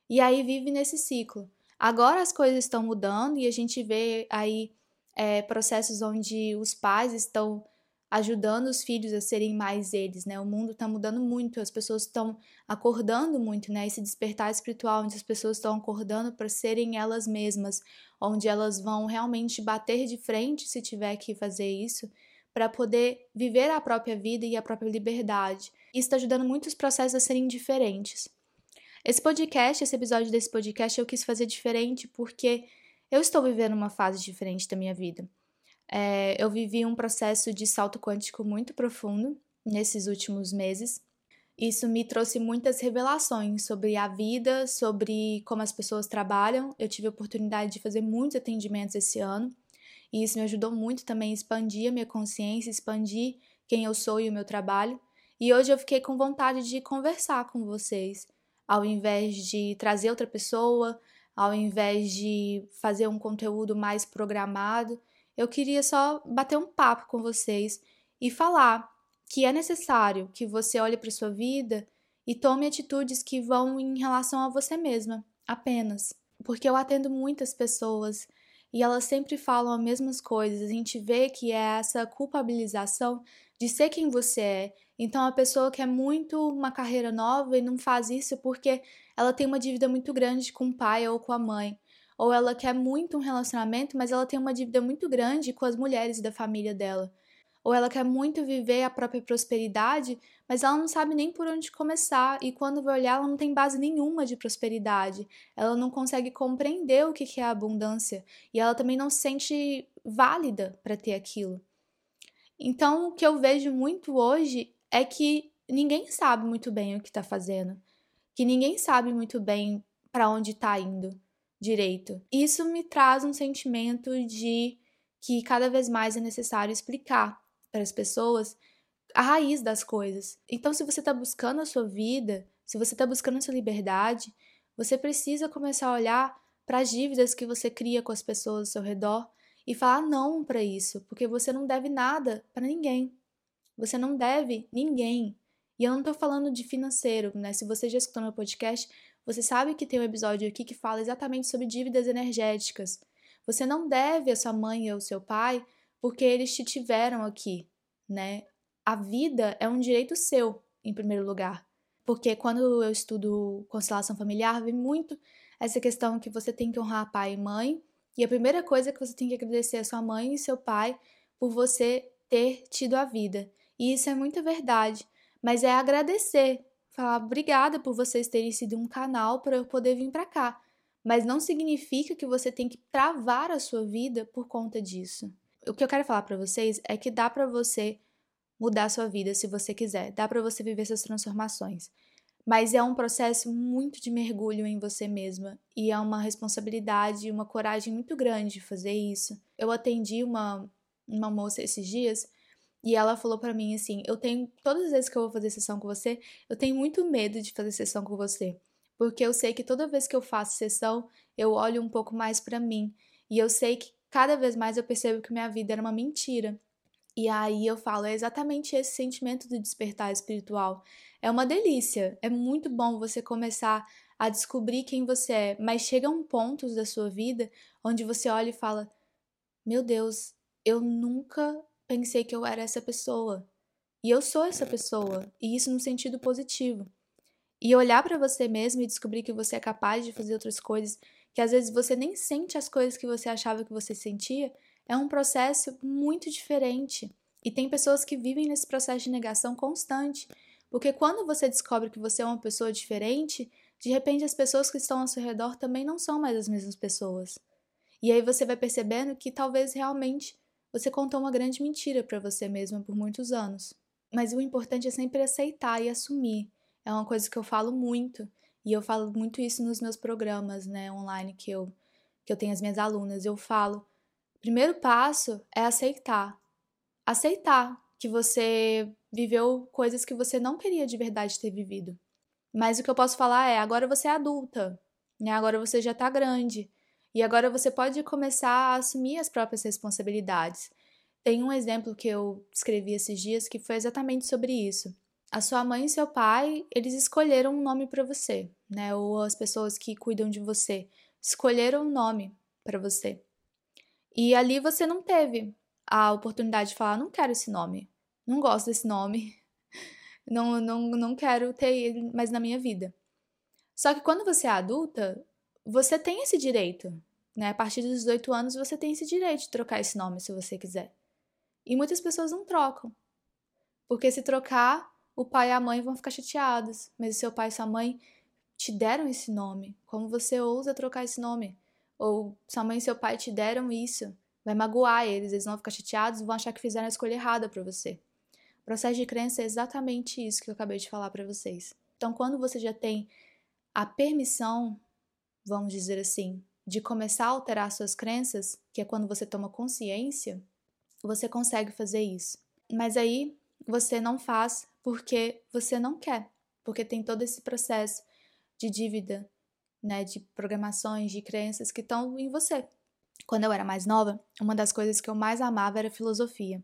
E 0.10 0.20
aí 0.20 0.44
vive 0.44 0.72
nesse 0.72 0.98
ciclo. 0.98 1.50
Agora 1.80 2.22
as 2.22 2.34
coisas 2.34 2.66
estão 2.66 2.84
mudando 2.84 3.40
e 3.40 3.48
a 3.48 3.52
gente 3.52 3.82
vê 3.82 4.28
aí 4.30 4.74
é, 5.16 5.42
processos 5.42 6.02
onde 6.02 6.56
os 6.58 6.74
pais 6.74 7.14
estão 7.14 7.64
ajudando 8.12 8.68
os 8.68 8.84
filhos 8.84 9.14
a 9.14 9.22
serem 9.22 9.56
mais 9.56 9.94
eles, 9.94 10.26
né? 10.26 10.40
O 10.40 10.46
mundo 10.46 10.72
está 10.72 10.88
mudando 10.88 11.22
muito, 11.22 11.62
as 11.62 11.70
pessoas 11.70 12.04
estão 12.04 12.38
acordando 12.68 13.40
muito, 13.40 13.72
né? 13.72 13.86
Esse 13.86 14.02
despertar 14.02 14.52
espiritual, 14.52 15.04
onde 15.04 15.16
as 15.16 15.24
pessoas 15.24 15.58
estão 15.58 15.76
acordando 15.76 16.34
para 16.34 16.50
serem 16.50 16.98
elas 16.98 17.28
mesmas, 17.28 17.82
onde 18.20 18.48
elas 18.48 18.82
vão 18.82 19.06
realmente 19.06 19.62
bater 19.62 20.08
de 20.08 20.18
frente 20.18 20.68
se 20.68 20.82
tiver 20.82 21.16
que 21.18 21.36
fazer 21.36 21.70
isso, 21.70 22.10
para 22.52 22.68
poder 22.68 23.20
viver 23.34 23.70
a 23.70 23.80
própria 23.80 24.18
vida 24.18 24.46
e 24.46 24.56
a 24.56 24.62
própria 24.62 24.90
liberdade. 24.90 25.72
Isso 25.94 26.08
está 26.08 26.16
ajudando 26.16 26.44
muitos 26.44 26.74
processos 26.74 27.16
a 27.16 27.20
serem 27.20 27.48
diferentes. 27.48 28.28
Esse 29.04 29.22
podcast, 29.22 29.84
esse 29.84 29.96
episódio 29.96 30.30
desse 30.30 30.52
podcast, 30.52 31.00
eu 31.00 31.06
quis 31.06 31.24
fazer 31.24 31.46
diferente 31.46 32.08
porque 32.08 32.66
eu 33.10 33.22
estou 33.22 33.42
vivendo 33.42 33.74
uma 33.74 33.90
fase 33.90 34.22
diferente 34.24 34.68
da 34.68 34.76
minha 34.76 34.94
vida. 34.94 35.28
É, 35.90 36.36
eu 36.38 36.50
vivi 36.50 36.86
um 36.86 36.96
processo 36.96 37.54
de 37.54 37.66
salto 37.66 37.98
quântico 37.98 38.44
muito 38.44 38.74
profundo 38.74 39.40
nesses 39.66 40.08
últimos 40.08 40.52
meses. 40.52 41.02
Isso 41.58 41.88
me 41.88 42.04
trouxe 42.06 42.40
muitas 42.40 42.82
revelações 42.82 43.66
sobre 43.66 43.96
a 43.96 44.08
vida, 44.08 44.68
sobre 44.68 45.42
como 45.46 45.62
as 45.62 45.72
pessoas 45.72 46.06
trabalham. 46.06 46.76
Eu 46.78 46.90
tive 46.90 47.08
a 47.08 47.12
oportunidade 47.12 47.72
de 47.72 47.80
fazer 47.80 48.02
muitos 48.02 48.36
atendimentos 48.36 48.96
esse 48.96 49.20
ano 49.20 49.56
e 50.12 50.24
isso 50.24 50.38
me 50.38 50.44
ajudou 50.44 50.72
muito 50.72 51.06
também 51.06 51.32
a 51.32 51.34
expandir 51.34 51.90
a 51.90 51.92
minha 51.92 52.06
consciência, 52.06 52.70
expandir 52.70 53.38
quem 53.68 53.86
eu 53.86 53.94
sou 53.94 54.20
e 54.20 54.30
o 54.30 54.34
meu 54.34 54.44
trabalho. 54.44 55.00
E 55.40 55.54
hoje 55.54 55.72
eu 55.72 55.78
fiquei 55.78 56.02
com 56.02 56.18
vontade 56.18 56.68
de 56.68 56.82
conversar 56.82 57.50
com 57.50 57.64
vocês 57.64 58.28
ao 58.70 58.86
invés 58.86 59.36
de 59.48 59.76
trazer 59.80 60.12
outra 60.12 60.28
pessoa, 60.28 61.02
ao 61.36 61.52
invés 61.56 62.12
de 62.12 62.70
fazer 62.80 63.08
um 63.08 63.18
conteúdo 63.18 63.76
mais 63.76 64.06
programado, 64.06 65.02
eu 65.36 65.48
queria 65.48 65.82
só 65.82 66.22
bater 66.24 66.56
um 66.56 66.68
papo 66.68 67.08
com 67.08 67.20
vocês 67.20 67.82
e 68.22 68.30
falar 68.30 68.88
que 69.26 69.44
é 69.44 69.52
necessário 69.52 70.30
que 70.36 70.46
você 70.46 70.80
olhe 70.80 70.98
para 70.98 71.10
sua 71.10 71.32
vida 71.32 71.88
e 72.28 72.36
tome 72.36 72.68
atitudes 72.68 73.24
que 73.24 73.42
vão 73.42 73.80
em 73.80 73.98
relação 73.98 74.40
a 74.42 74.50
você 74.50 74.78
mesma, 74.78 75.26
apenas. 75.48 76.14
Porque 76.44 76.70
eu 76.70 76.76
atendo 76.76 77.10
muitas 77.10 77.56
pessoas, 77.56 78.28
e 78.74 78.84
elas 78.84 79.06
sempre 79.06 79.38
falam 79.38 79.74
as 79.74 79.82
mesmas 79.82 80.22
coisas. 80.22 80.62
A 80.62 80.72
gente 80.72 81.00
vê 81.00 81.30
que 81.30 81.52
é 81.52 81.80
essa 81.80 82.06
culpabilização 82.06 83.24
de 83.60 83.68
ser 83.68 83.90
quem 83.90 84.10
você 84.10 84.42
é. 84.42 84.74
Então 84.98 85.24
a 85.26 85.32
pessoa 85.32 85.72
quer 85.72 85.88
muito 85.88 86.50
uma 86.50 86.72
carreira 86.72 87.12
nova 87.12 87.58
e 87.58 87.62
não 87.62 87.78
faz 87.78 88.10
isso 88.10 88.38
porque 88.38 88.82
ela 89.18 89.34
tem 89.34 89.48
uma 89.48 89.60
dívida 89.60 89.88
muito 89.88 90.14
grande 90.14 90.52
com 90.54 90.70
o 90.70 90.78
pai 90.78 91.08
ou 91.08 91.20
com 91.20 91.32
a 91.34 91.40
mãe. 91.40 91.78
Ou 92.18 92.34
ela 92.34 92.54
quer 92.54 92.74
muito 92.74 93.18
um 93.18 93.22
relacionamento, 93.22 93.98
mas 93.98 94.12
ela 94.12 94.26
tem 94.26 94.38
uma 94.40 94.54
dívida 94.54 94.82
muito 94.82 95.08
grande 95.10 95.54
com 95.54 95.66
as 95.66 95.76
mulheres 95.76 96.22
da 96.22 96.32
família 96.32 96.76
dela. 96.76 97.14
Ou 97.64 97.74
ela 97.74 97.90
quer 97.90 98.04
muito 98.04 98.46
viver 98.46 98.84
a 98.84 98.90
própria 98.90 99.22
prosperidade, 99.22 100.18
mas 100.48 100.64
ela 100.64 100.78
não 100.78 100.88
sabe 100.88 101.14
nem 101.14 101.32
por 101.32 101.48
onde 101.48 101.72
começar. 101.72 102.40
E 102.42 102.52
quando 102.52 102.82
vai 102.82 103.00
olhar, 103.00 103.18
ela 103.18 103.28
não 103.28 103.38
tem 103.38 103.54
base 103.54 103.78
nenhuma 103.78 104.26
de 104.26 104.36
prosperidade. 104.36 105.28
Ela 105.56 105.76
não 105.76 105.90
consegue 105.90 106.32
compreender 106.32 107.06
o 107.06 107.14
que 107.14 107.40
é 107.40 107.44
a 107.44 107.52
abundância. 107.52 108.24
E 108.54 108.60
ela 108.60 108.74
também 108.74 108.98
não 108.98 109.10
se 109.10 109.20
sente 109.20 109.88
válida 110.04 110.80
para 110.84 110.98
ter 110.98 111.14
aquilo. 111.14 111.62
Então, 112.60 113.10
o 113.10 113.12
que 113.12 113.26
eu 113.26 113.40
vejo 113.40 113.72
muito 113.72 114.16
hoje 114.16 114.74
é 114.92 115.06
que 115.06 115.52
ninguém 115.70 116.10
sabe 116.12 116.46
muito 116.46 116.72
bem 116.72 116.96
o 116.96 117.02
que 117.02 117.10
está 117.10 117.24
fazendo, 117.24 117.80
que 118.36 118.44
ninguém 118.44 118.78
sabe 118.78 119.14
muito 119.14 119.40
bem 119.40 119.84
para 120.12 120.30
onde 120.30 120.52
está 120.52 120.80
indo 120.80 121.20
direito. 121.62 122.22
Isso 122.32 122.66
me 122.66 122.84
traz 122.84 123.24
um 123.24 123.34
sentimento 123.34 124.12
de 124.26 124.78
que 125.22 125.42
cada 125.44 125.70
vez 125.70 125.88
mais 125.90 126.16
é 126.16 126.20
necessário 126.20 126.72
explicar 126.72 127.40
para 127.72 127.82
as 127.82 127.92
pessoas 127.92 128.58
a 129.14 129.22
raiz 129.22 129.62
das 129.62 129.84
coisas. 129.84 130.38
Então, 130.48 130.74
se 130.74 130.84
você 130.84 131.00
está 131.00 131.14
buscando 131.14 131.62
a 131.62 131.66
sua 131.66 131.88
vida, 131.88 132.48
se 132.66 132.78
você 132.78 132.94
está 132.94 133.06
buscando 133.06 133.38
a 133.38 133.42
sua 133.42 133.54
liberdade, 133.54 134.34
você 134.78 134.98
precisa 134.98 135.50
começar 135.50 135.88
a 135.88 135.94
olhar 135.94 136.40
para 136.66 136.80
as 136.80 136.90
dívidas 136.90 137.34
que 137.34 137.46
você 137.46 137.70
cria 137.70 138.02
com 138.02 138.12
as 138.12 138.22
pessoas 138.22 138.70
ao 138.70 138.72
seu 138.74 138.82
redor 138.82 139.28
e 139.66 139.74
falar 139.74 140.02
não 140.02 140.44
para 140.44 140.64
isso, 140.64 141.02
porque 141.02 141.28
você 141.28 141.52
não 141.52 141.66
deve 141.66 141.90
nada 141.90 142.44
para 142.54 142.68
ninguém. 142.68 143.14
Você 143.78 143.98
não 143.98 144.16
deve 144.16 144.68
ninguém. 144.72 145.36
E 145.78 145.84
eu 145.84 145.92
não 145.92 146.00
estou 146.00 146.14
falando 146.14 146.52
de 146.52 146.64
financeiro, 146.64 147.32
né? 147.34 147.54
Se 147.54 147.66
você 147.66 147.90
já 147.90 147.98
escutou 147.98 148.22
meu 148.22 148.34
podcast, 148.34 148.90
você 149.26 149.42
sabe 149.42 149.74
que 149.76 149.86
tem 149.86 150.00
um 150.00 150.04
episódio 150.04 150.48
aqui 150.48 150.64
que 150.64 150.74
fala 150.74 151.02
exatamente 151.02 151.48
sobre 151.48 151.66
dívidas 151.66 152.08
energéticas. 152.08 153.00
Você 153.46 153.66
não 153.66 153.88
deve 153.88 154.32
a 154.32 154.36
sua 154.36 154.54
mãe 154.54 154.92
ou 154.94 155.00
seu 155.00 155.22
pai 155.22 155.66
porque 156.02 156.24
eles 156.24 156.56
te 156.56 156.64
tiveram 156.64 157.24
aqui, 157.24 157.68
né? 158.08 158.44
A 158.86 158.96
vida 158.96 159.56
é 159.60 159.68
um 159.68 159.80
direito 159.80 160.16
seu, 160.16 160.64
em 160.84 160.94
primeiro 160.94 161.26
lugar. 161.26 161.68
Porque 162.06 162.36
quando 162.36 162.84
eu 162.84 162.92
estudo 162.92 163.66
constelação 163.70 164.16
familiar, 164.16 164.64
vem 164.64 164.74
muito 164.74 165.18
essa 165.60 165.80
questão 165.80 166.20
que 166.20 166.30
você 166.30 166.52
tem 166.52 166.72
que 166.72 166.80
honrar 166.80 167.12
pai 167.12 167.34
e 167.34 167.38
mãe, 167.38 167.84
e 168.18 168.24
a 168.24 168.28
primeira 168.28 168.64
coisa 168.64 168.90
é 168.90 168.94
que 168.94 169.00
você 169.00 169.14
tem 169.14 169.30
que 169.30 169.36
agradecer 169.36 169.78
a 169.78 169.84
sua 169.84 170.02
mãe 170.02 170.34
e 170.34 170.38
seu 170.38 170.58
pai 170.58 170.98
por 171.38 171.52
você 171.52 172.12
ter 172.28 172.64
tido 172.70 172.96
a 172.96 173.06
vida. 173.06 173.52
E 173.78 173.94
isso 173.94 174.10
é 174.10 174.16
muita 174.16 174.42
verdade, 174.42 175.08
mas 175.42 175.64
é 175.64 175.72
agradecer, 175.72 176.66
falar 176.90 177.24
obrigada 177.24 177.80
por 177.80 177.94
vocês 177.94 178.28
terem 178.28 178.52
sido 178.52 178.78
um 178.78 178.88
canal 178.88 179.42
para 179.42 179.56
eu 179.56 179.66
poder 179.66 179.96
vir 179.96 180.12
para 180.12 180.26
cá. 180.26 180.62
Mas 181.04 181.26
não 181.26 181.40
significa 181.40 182.14
que 182.14 182.26
você 182.26 182.52
tem 182.52 182.68
que 182.68 182.78
travar 182.92 183.52
a 183.52 183.60
sua 183.60 183.86
vida 183.86 184.26
por 184.34 184.48
conta 184.48 184.82
disso. 184.82 185.34
O 185.68 185.74
que 185.74 185.84
eu 185.84 185.88
quero 185.88 186.06
falar 186.06 186.22
para 186.24 186.38
vocês 186.38 186.80
é 186.88 186.98
que 186.98 187.12
dá 187.12 187.30
para 187.30 187.46
você 187.46 188.00
mudar 188.60 188.90
sua 188.90 189.08
vida 189.08 189.34
se 189.34 189.48
você 189.48 189.74
quiser, 189.74 190.12
dá 190.12 190.28
para 190.28 190.42
você 190.42 190.64
viver 190.64 190.82
essas 190.82 191.02
transformações. 191.02 191.90
Mas 192.46 192.74
é 192.74 192.82
um 192.82 192.96
processo 192.96 193.54
muito 193.54 194.02
de 194.02 194.10
mergulho 194.10 194.66
em 194.66 194.80
você 194.80 195.08
mesma 195.08 195.60
e 195.76 195.92
é 195.92 196.00
uma 196.00 196.22
responsabilidade 196.22 197.28
e 197.28 197.32
uma 197.32 197.46
coragem 197.46 197.94
muito 197.94 198.16
grande 198.16 198.60
fazer 198.60 198.94
isso. 198.94 199.40
Eu 199.58 199.72
atendi 199.72 200.24
uma, 200.24 200.70
uma 201.08 201.30
moça 201.30 201.62
esses 201.62 201.88
dias 201.88 202.28
e 202.84 202.96
ela 202.96 203.18
falou 203.18 203.38
para 203.38 203.54
mim 203.54 203.76
assim: 203.76 204.02
Eu 204.08 204.18
tenho, 204.18 204.52
todas 204.64 204.86
as 204.86 204.92
vezes 204.92 205.10
que 205.10 205.18
eu 205.18 205.24
vou 205.24 205.32
fazer 205.32 205.50
sessão 205.50 205.80
com 205.80 205.88
você, 205.88 206.20
eu 206.50 206.56
tenho 206.56 206.76
muito 206.76 207.10
medo 207.10 207.42
de 207.42 207.52
fazer 207.52 207.72
sessão 207.72 208.04
com 208.04 208.16
você. 208.16 208.58
Porque 208.98 209.24
eu 209.24 209.34
sei 209.34 209.54
que 209.54 209.64
toda 209.64 209.88
vez 209.88 210.08
que 210.08 210.16
eu 210.16 210.22
faço 210.22 210.58
sessão, 210.58 211.08
eu 211.38 211.52
olho 211.52 211.82
um 211.82 211.90
pouco 211.90 212.16
mais 212.16 212.40
para 212.40 212.60
mim. 212.60 212.94
E 213.30 213.38
eu 213.38 213.50
sei 213.50 213.78
que 213.78 213.94
cada 214.10 214.36
vez 214.36 214.56
mais 214.56 214.78
eu 214.78 214.84
percebo 214.84 215.22
que 215.22 215.32
minha 215.32 215.48
vida 215.48 215.74
era 215.74 215.82
uma 215.82 215.92
mentira. 215.92 216.60
E 217.16 217.28
aí 217.28 217.66
eu 217.68 217.76
falo, 217.76 218.06
é 218.06 218.14
exatamente 218.14 218.76
esse 218.76 218.96
sentimento 218.96 219.48
do 219.48 219.60
despertar 219.60 220.12
espiritual. 220.12 220.84
É 221.22 221.30
uma 221.30 221.46
delícia, 221.46 222.18
é 222.22 222.30
muito 222.30 222.70
bom 222.70 222.98
você 222.98 223.22
começar 223.22 223.86
a 224.18 224.30
descobrir 224.30 224.84
quem 224.84 225.06
você 225.06 225.34
é, 225.34 225.58
mas 225.60 225.82
chega 225.82 226.10
um 226.10 226.24
ponto 226.24 226.74
da 226.76 226.86
sua 226.86 227.10
vida 227.10 227.52
onde 227.84 228.04
você 228.04 228.30
olha 228.30 228.50
e 228.50 228.54
fala: 228.54 228.90
Meu 229.66 229.84
Deus, 229.84 230.34
eu 230.64 230.80
nunca 230.80 231.62
pensei 231.88 232.24
que 232.24 232.36
eu 232.36 232.46
era 232.46 232.62
essa 232.62 232.82
pessoa. 232.82 233.48
E 234.04 234.10
eu 234.10 234.22
sou 234.22 234.46
essa 234.46 234.66
pessoa, 234.66 235.30
e 235.42 235.56
isso 235.56 235.72
no 235.72 235.80
sentido 235.80 236.20
positivo. 236.20 236.86
E 237.62 237.76
olhar 237.76 238.02
para 238.02 238.18
você 238.18 238.48
mesmo 238.48 238.82
e 238.82 238.88
descobrir 238.88 239.24
que 239.24 239.34
você 239.34 239.58
é 239.58 239.60
capaz 239.60 240.06
de 240.06 240.14
fazer 240.14 240.34
outras 240.34 240.60
coisas, 240.60 240.98
que 241.34 241.42
às 241.42 241.52
vezes 241.52 241.74
você 241.74 241.96
nem 241.96 242.16
sente 242.16 242.58
as 242.58 242.68
coisas 242.68 242.98
que 242.98 243.08
você 243.08 243.30
achava 243.30 243.64
que 243.64 243.72
você 243.72 243.94
sentia, 243.96 244.52
é 244.88 244.98
um 244.98 245.08
processo 245.08 245.78
muito 245.82 246.30
diferente. 246.30 247.16
E 247.44 247.52
tem 247.52 247.70
pessoas 247.70 248.04
que 248.04 248.18
vivem 248.18 248.48
nesse 248.48 248.68
processo 248.68 249.06
de 249.06 249.10
negação 249.10 249.56
constante, 249.56 250.28
porque 250.70 250.92
quando 250.92 251.26
você 251.26 251.48
descobre 251.48 251.90
que 251.90 252.00
você 252.00 252.22
é 252.22 252.26
uma 252.26 252.40
pessoa 252.40 252.72
diferente, 252.72 253.50
de 253.80 253.90
repente 253.90 254.24
as 254.24 254.34
pessoas 254.34 254.70
que 254.70 254.78
estão 254.78 255.00
ao 255.00 255.08
seu 255.08 255.24
redor 255.24 255.56
também 255.56 255.86
não 255.86 255.98
são 255.98 256.20
mais 256.20 256.36
as 256.36 256.48
mesmas 256.48 256.76
pessoas. 256.76 257.40
E 258.02 258.12
aí 258.12 258.22
você 258.22 258.46
vai 258.46 258.58
percebendo 258.58 259.16
que 259.16 259.32
talvez 259.32 259.74
realmente 259.74 260.38
você 260.72 260.92
contou 260.92 261.20
uma 261.20 261.32
grande 261.32 261.62
mentira 261.62 262.04
para 262.04 262.20
você 262.20 262.48
mesma 262.48 262.82
por 262.82 262.96
muitos 262.96 263.32
anos. 263.32 263.74
Mas 264.14 264.34
o 264.34 264.42
importante 264.42 264.88
é 264.88 264.92
sempre 264.92 265.22
aceitar 265.22 265.82
e 265.82 265.90
assumir. 265.90 266.50
É 266.86 266.92
uma 266.92 267.06
coisa 267.06 267.30
que 267.30 267.38
eu 267.38 267.44
falo 267.44 267.72
muito, 267.72 268.28
e 268.66 268.74
eu 268.74 268.82
falo 268.82 269.12
muito 269.12 269.42
isso 269.42 269.64
nos 269.64 269.82
meus 269.82 269.96
programas, 269.98 270.66
né, 270.66 270.92
online 270.92 271.34
que 271.34 271.52
eu 271.52 271.74
que 272.26 272.34
eu 272.34 272.38
tenho 272.38 272.54
as 272.54 272.62
minhas 272.62 272.78
alunas. 272.78 273.26
Eu 273.26 273.36
falo, 273.36 273.84
primeiro 274.40 274.76
passo 274.76 275.42
é 275.56 275.62
aceitar. 275.62 276.40
Aceitar 277.04 277.76
que 277.98 278.08
você 278.08 278.88
viveu 279.12 279.68
coisas 279.72 280.06
que 280.06 280.14
você 280.14 280.40
não 280.40 280.56
queria 280.56 280.86
de 280.86 280.96
verdade 280.96 281.40
ter 281.40 281.50
vivido. 281.50 281.98
Mas 282.54 282.78
o 282.78 282.84
que 282.84 282.90
eu 282.90 282.94
posso 282.94 283.18
falar 283.18 283.50
é, 283.50 283.58
agora 283.58 283.88
você 283.88 284.08
é 284.08 284.12
adulta, 284.12 284.80
né? 285.20 285.32
Agora 285.32 285.60
você 285.60 285.82
já 285.82 285.94
tá 285.94 286.08
grande. 286.08 286.70
E 287.14 287.24
agora 287.24 287.50
você 287.50 287.72
pode 287.72 288.04
começar 288.04 288.50
a 288.50 288.76
assumir 288.76 289.18
as 289.18 289.28
próprias 289.28 289.64
responsabilidades. 289.64 290.70
Tem 291.24 291.44
um 291.44 291.52
exemplo 291.52 291.96
que 291.96 292.08
eu 292.08 292.48
escrevi 292.54 292.94
esses 292.94 293.20
dias 293.20 293.48
que 293.48 293.58
foi 293.58 293.76
exatamente 293.76 294.28
sobre 294.28 294.54
isso. 294.54 294.96
A 295.32 295.42
sua 295.42 295.64
mãe 295.64 295.86
e 295.86 295.90
seu 295.90 296.08
pai, 296.08 296.66
eles 296.74 296.94
escolheram 296.94 297.54
um 297.54 297.62
nome 297.62 297.86
para 297.86 298.04
você, 298.04 298.52
né? 298.68 298.96
Ou 298.96 299.22
as 299.22 299.36
pessoas 299.36 299.78
que 299.78 299.96
cuidam 299.96 300.30
de 300.30 300.40
você 300.40 300.90
escolheram 301.22 301.86
um 301.86 301.90
nome 301.90 302.36
para 302.64 302.80
você. 302.80 303.22
E 304.16 304.34
ali 304.34 304.60
você 304.60 304.88
não 304.88 305.04
teve 305.04 305.54
a 305.86 306.12
oportunidade 306.12 306.70
de 306.72 306.76
falar: 306.76 306.98
não 306.98 307.12
quero 307.12 307.32
esse 307.32 307.52
nome, 307.52 307.90
não 308.26 308.40
gosto 308.40 308.68
desse 308.68 308.88
nome, 308.88 309.36
não, 310.26 310.60
não, 310.60 310.82
não 310.82 311.16
quero 311.16 311.54
ter 311.54 311.76
ele 311.76 312.12
mais 312.12 312.32
na 312.32 312.40
minha 312.40 312.58
vida. 312.58 312.94
Só 313.76 313.94
que 313.94 314.02
quando 314.02 314.26
você 314.26 314.48
é 314.48 314.50
adulta, 314.50 315.24
você 315.64 316.00
tem 316.00 316.24
esse 316.24 316.38
direito, 316.38 316.92
né? 317.36 317.50
A 317.50 317.54
partir 317.54 317.82
dos 317.82 318.00
18 318.00 318.34
anos 318.34 318.56
você 318.56 318.76
tem 318.76 318.94
esse 318.94 319.06
direito 319.06 319.42
de 319.42 319.50
trocar 319.50 319.80
esse 319.80 319.98
nome 319.98 320.20
se 320.20 320.34
você 320.34 320.58
quiser. 320.58 320.94
E 321.66 321.76
muitas 321.76 322.02
pessoas 322.02 322.32
não 322.32 322.46
trocam. 322.46 322.92
Porque 323.88 324.12
se 324.12 324.22
trocar, 324.22 324.92
o 325.20 325.26
pai 325.26 325.50
e 325.50 325.52
a 325.52 325.60
mãe 325.60 325.82
vão 325.82 325.98
ficar 325.98 326.12
chateados. 326.12 326.90
Mas 326.98 327.18
seu 327.18 327.30
pai 327.30 327.50
e 327.50 327.52
sua 327.52 327.66
mãe 327.66 328.00
te 328.56 328.72
deram 328.72 329.06
esse 329.06 329.32
nome. 329.32 329.76
Como 329.86 330.08
você 330.08 330.40
ousa 330.40 330.74
trocar 330.74 331.04
esse 331.04 331.20
nome? 331.20 331.58
Ou 331.98 332.38
sua 332.48 332.64
mãe 332.64 332.78
e 332.78 332.82
seu 332.82 332.96
pai 332.96 333.18
te 333.18 333.30
deram 333.30 333.70
isso. 333.70 334.16
Vai 334.46 334.56
magoar 334.56 335.06
eles, 335.06 335.34
eles 335.34 335.44
vão 335.44 335.58
ficar 335.58 335.72
chateados 335.72 336.22
vão 336.22 336.36
achar 336.36 336.54
que 336.54 336.62
fizeram 336.62 336.86
a 336.86 336.90
escolha 336.90 337.16
errada 337.16 337.50
para 337.50 337.62
você. 337.62 338.00
O 338.62 338.66
processo 338.66 338.96
de 338.96 339.06
crença 339.06 339.42
é 339.42 339.46
exatamente 339.46 340.26
isso 340.26 340.42
que 340.42 340.50
eu 340.50 340.54
acabei 340.54 340.78
de 340.78 340.90
falar 340.90 341.10
para 341.10 341.26
vocês. 341.26 341.74
Então, 341.98 342.14
quando 342.14 342.38
você 342.38 342.58
já 342.58 342.74
tem 342.74 343.10
a 343.74 343.86
permissão 343.86 344.80
vamos 345.46 345.74
dizer 345.74 346.00
assim, 346.00 346.42
de 346.66 346.80
começar 346.80 347.26
a 347.26 347.30
alterar 347.30 347.72
suas 347.72 347.96
crenças, 347.96 348.58
que 348.72 348.82
é 348.82 348.86
quando 348.86 349.08
você 349.08 349.26
toma 349.26 349.50
consciência, 349.50 350.42
você 351.02 351.28
consegue 351.28 351.72
fazer 351.72 352.02
isso. 352.02 352.38
Mas 352.72 352.96
aí 352.96 353.36
você 353.68 354.00
não 354.00 354.20
faz 354.20 354.68
porque 354.84 355.44
você 355.52 355.80
não 355.80 356.00
quer, 356.00 356.30
porque 356.64 356.86
tem 356.86 357.04
todo 357.04 357.22
esse 357.22 357.42
processo 357.42 358.02
de 358.58 358.70
dívida, 358.70 359.30
né, 359.82 360.04
de 360.04 360.20
programações, 360.36 361.12
de 361.12 361.22
crenças 361.22 361.72
que 361.72 361.82
estão 361.82 362.18
em 362.18 362.30
você. 362.30 362.68
Quando 363.26 363.44
eu 363.44 363.52
era 363.52 363.64
mais 363.64 363.86
nova, 363.86 364.20
uma 364.42 364.56
das 364.56 364.72
coisas 364.72 365.00
que 365.00 365.10
eu 365.10 365.16
mais 365.16 365.42
amava 365.42 365.80
era 365.80 365.90
filosofia. 365.90 366.64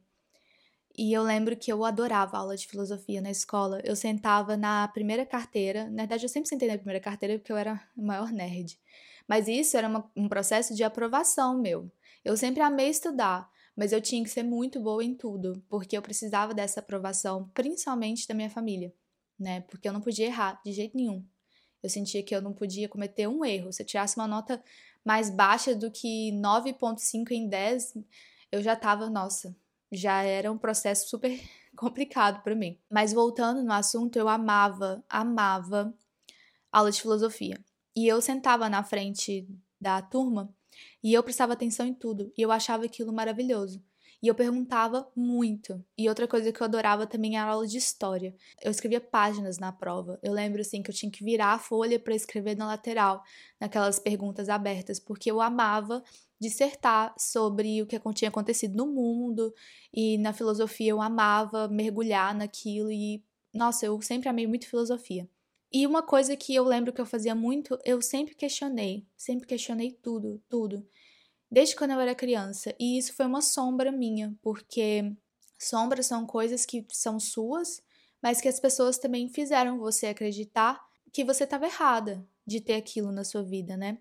E 0.97 1.11
eu 1.11 1.23
lembro 1.23 1.57
que 1.57 1.71
eu 1.71 1.83
adorava 1.83 2.37
aula 2.37 2.55
de 2.55 2.67
filosofia 2.67 3.21
na 3.21 3.29
escola. 3.29 3.81
Eu 3.83 3.95
sentava 3.97 4.55
na 4.55 4.87
primeira 4.87 5.25
carteira. 5.25 5.89
Na 5.89 6.03
verdade, 6.03 6.23
eu 6.23 6.29
sempre 6.29 6.47
sentei 6.47 6.69
na 6.69 6.77
primeira 6.77 7.01
carteira 7.01 7.37
porque 7.37 7.51
eu 7.51 7.57
era 7.57 7.81
o 7.97 8.05
maior 8.05 8.31
nerd. 8.31 8.79
Mas 9.27 9.47
isso 9.47 9.75
era 9.75 9.89
uma, 9.89 10.09
um 10.15 10.29
processo 10.29 10.73
de 10.73 10.83
aprovação 10.83 11.59
meu. 11.59 11.91
Eu 12.23 12.37
sempre 12.37 12.61
amei 12.61 12.89
estudar, 12.89 13.49
mas 13.75 13.91
eu 13.91 14.01
tinha 14.01 14.23
que 14.23 14.29
ser 14.29 14.43
muito 14.43 14.79
boa 14.79 15.03
em 15.03 15.13
tudo, 15.13 15.61
porque 15.69 15.97
eu 15.97 16.01
precisava 16.01 16.53
dessa 16.53 16.79
aprovação, 16.79 17.49
principalmente 17.53 18.27
da 18.27 18.33
minha 18.33 18.49
família, 18.49 18.93
né? 19.37 19.61
Porque 19.61 19.87
eu 19.87 19.93
não 19.93 20.01
podia 20.01 20.27
errar 20.27 20.61
de 20.63 20.71
jeito 20.71 20.95
nenhum. 20.95 21.25
Eu 21.83 21.89
sentia 21.89 22.23
que 22.23 22.35
eu 22.35 22.41
não 22.41 22.53
podia 22.53 22.89
cometer 22.89 23.27
um 23.27 23.43
erro. 23.43 23.71
Se 23.71 23.83
eu 23.83 23.85
tirasse 23.85 24.17
uma 24.17 24.27
nota 24.27 24.63
mais 25.03 25.29
baixa 25.29 25.75
do 25.75 25.91
que 25.91 26.31
9.5 26.31 27.31
em 27.31 27.47
10, 27.47 27.97
eu 28.51 28.63
já 28.63 28.75
tava, 28.75 29.09
nossa, 29.09 29.55
já 29.91 30.23
era 30.23 30.51
um 30.51 30.57
processo 30.57 31.09
super 31.09 31.39
complicado 31.75 32.41
para 32.41 32.55
mim. 32.55 32.79
Mas 32.89 33.13
voltando 33.13 33.61
no 33.61 33.73
assunto, 33.73 34.17
eu 34.17 34.27
amava, 34.27 35.03
amava 35.09 35.93
aula 36.71 36.91
de 36.91 37.01
filosofia. 37.01 37.59
E 37.95 38.07
eu 38.07 38.21
sentava 38.21 38.67
na 38.69 38.83
frente 38.83 39.47
da 39.79 40.01
turma 40.01 40.53
e 41.03 41.13
eu 41.13 41.23
prestava 41.23 41.53
atenção 41.53 41.85
em 41.85 41.93
tudo 41.93 42.31
e 42.37 42.41
eu 42.41 42.51
achava 42.51 42.85
aquilo 42.85 43.13
maravilhoso. 43.13 43.83
E 44.21 44.27
eu 44.27 44.33
perguntava 44.33 45.07
muito. 45.15 45.83
E 45.97 46.09
outra 46.09 46.27
coisa 46.27 46.51
que 46.51 46.59
eu 46.59 46.65
adorava 46.65 47.05
também 47.05 47.37
era 47.37 47.45
a 47.45 47.53
aula 47.53 47.67
de 47.67 47.77
história. 47.77 48.35
Eu 48.61 48.71
escrevia 48.71 48.99
páginas 48.99 49.59
na 49.59 49.71
prova. 49.71 50.19
Eu 50.23 50.33
lembro 50.33 50.61
assim 50.61 50.81
que 50.81 50.89
eu 50.89 50.95
tinha 50.95 51.11
que 51.11 51.23
virar 51.23 51.53
a 51.53 51.59
folha 51.59 51.99
para 51.99 52.15
escrever 52.15 52.55
na 52.55 52.65
lateral, 52.65 53.21
naquelas 53.59 53.99
perguntas 53.99 54.49
abertas, 54.49 54.99
porque 54.99 55.29
eu 55.29 55.41
amava 55.41 56.01
dissertar 56.39 57.13
sobre 57.17 57.81
o 57.81 57.85
que 57.85 57.99
tinha 58.13 58.29
acontecido 58.29 58.75
no 58.75 58.87
mundo 58.87 59.53
e 59.93 60.17
na 60.17 60.33
filosofia 60.33 60.91
eu 60.91 61.01
amava 61.01 61.67
mergulhar 61.67 62.33
naquilo 62.35 62.91
e 62.91 63.23
nossa, 63.53 63.85
eu 63.85 64.01
sempre 64.01 64.27
amei 64.27 64.45
muito 64.45 64.67
filosofia. 64.67 65.29
E 65.75 65.85
uma 65.85 66.01
coisa 66.01 66.37
que 66.37 66.55
eu 66.55 66.63
lembro 66.63 66.93
que 66.93 67.01
eu 67.01 67.05
fazia 67.05 67.35
muito, 67.35 67.77
eu 67.83 68.01
sempre 68.01 68.33
questionei, 68.33 69.05
sempre 69.17 69.45
questionei 69.45 69.91
tudo, 69.91 70.41
tudo 70.47 70.87
desde 71.51 71.75
quando 71.75 71.91
eu 71.91 71.99
era 71.99 72.15
criança. 72.15 72.73
E 72.79 72.97
isso 72.97 73.13
foi 73.13 73.25
uma 73.25 73.41
sombra 73.41 73.91
minha, 73.91 74.33
porque 74.41 75.13
sombras 75.59 76.05
são 76.05 76.25
coisas 76.25 76.65
que 76.65 76.85
são 76.89 77.19
suas, 77.19 77.83
mas 78.23 78.39
que 78.39 78.47
as 78.47 78.57
pessoas 78.57 78.97
também 78.97 79.27
fizeram 79.27 79.77
você 79.77 80.07
acreditar 80.07 80.81
que 81.11 81.25
você 81.25 81.43
estava 81.43 81.65
errada 81.65 82.25
de 82.47 82.61
ter 82.61 82.75
aquilo 82.75 83.11
na 83.11 83.25
sua 83.25 83.43
vida, 83.43 83.75
né? 83.75 83.97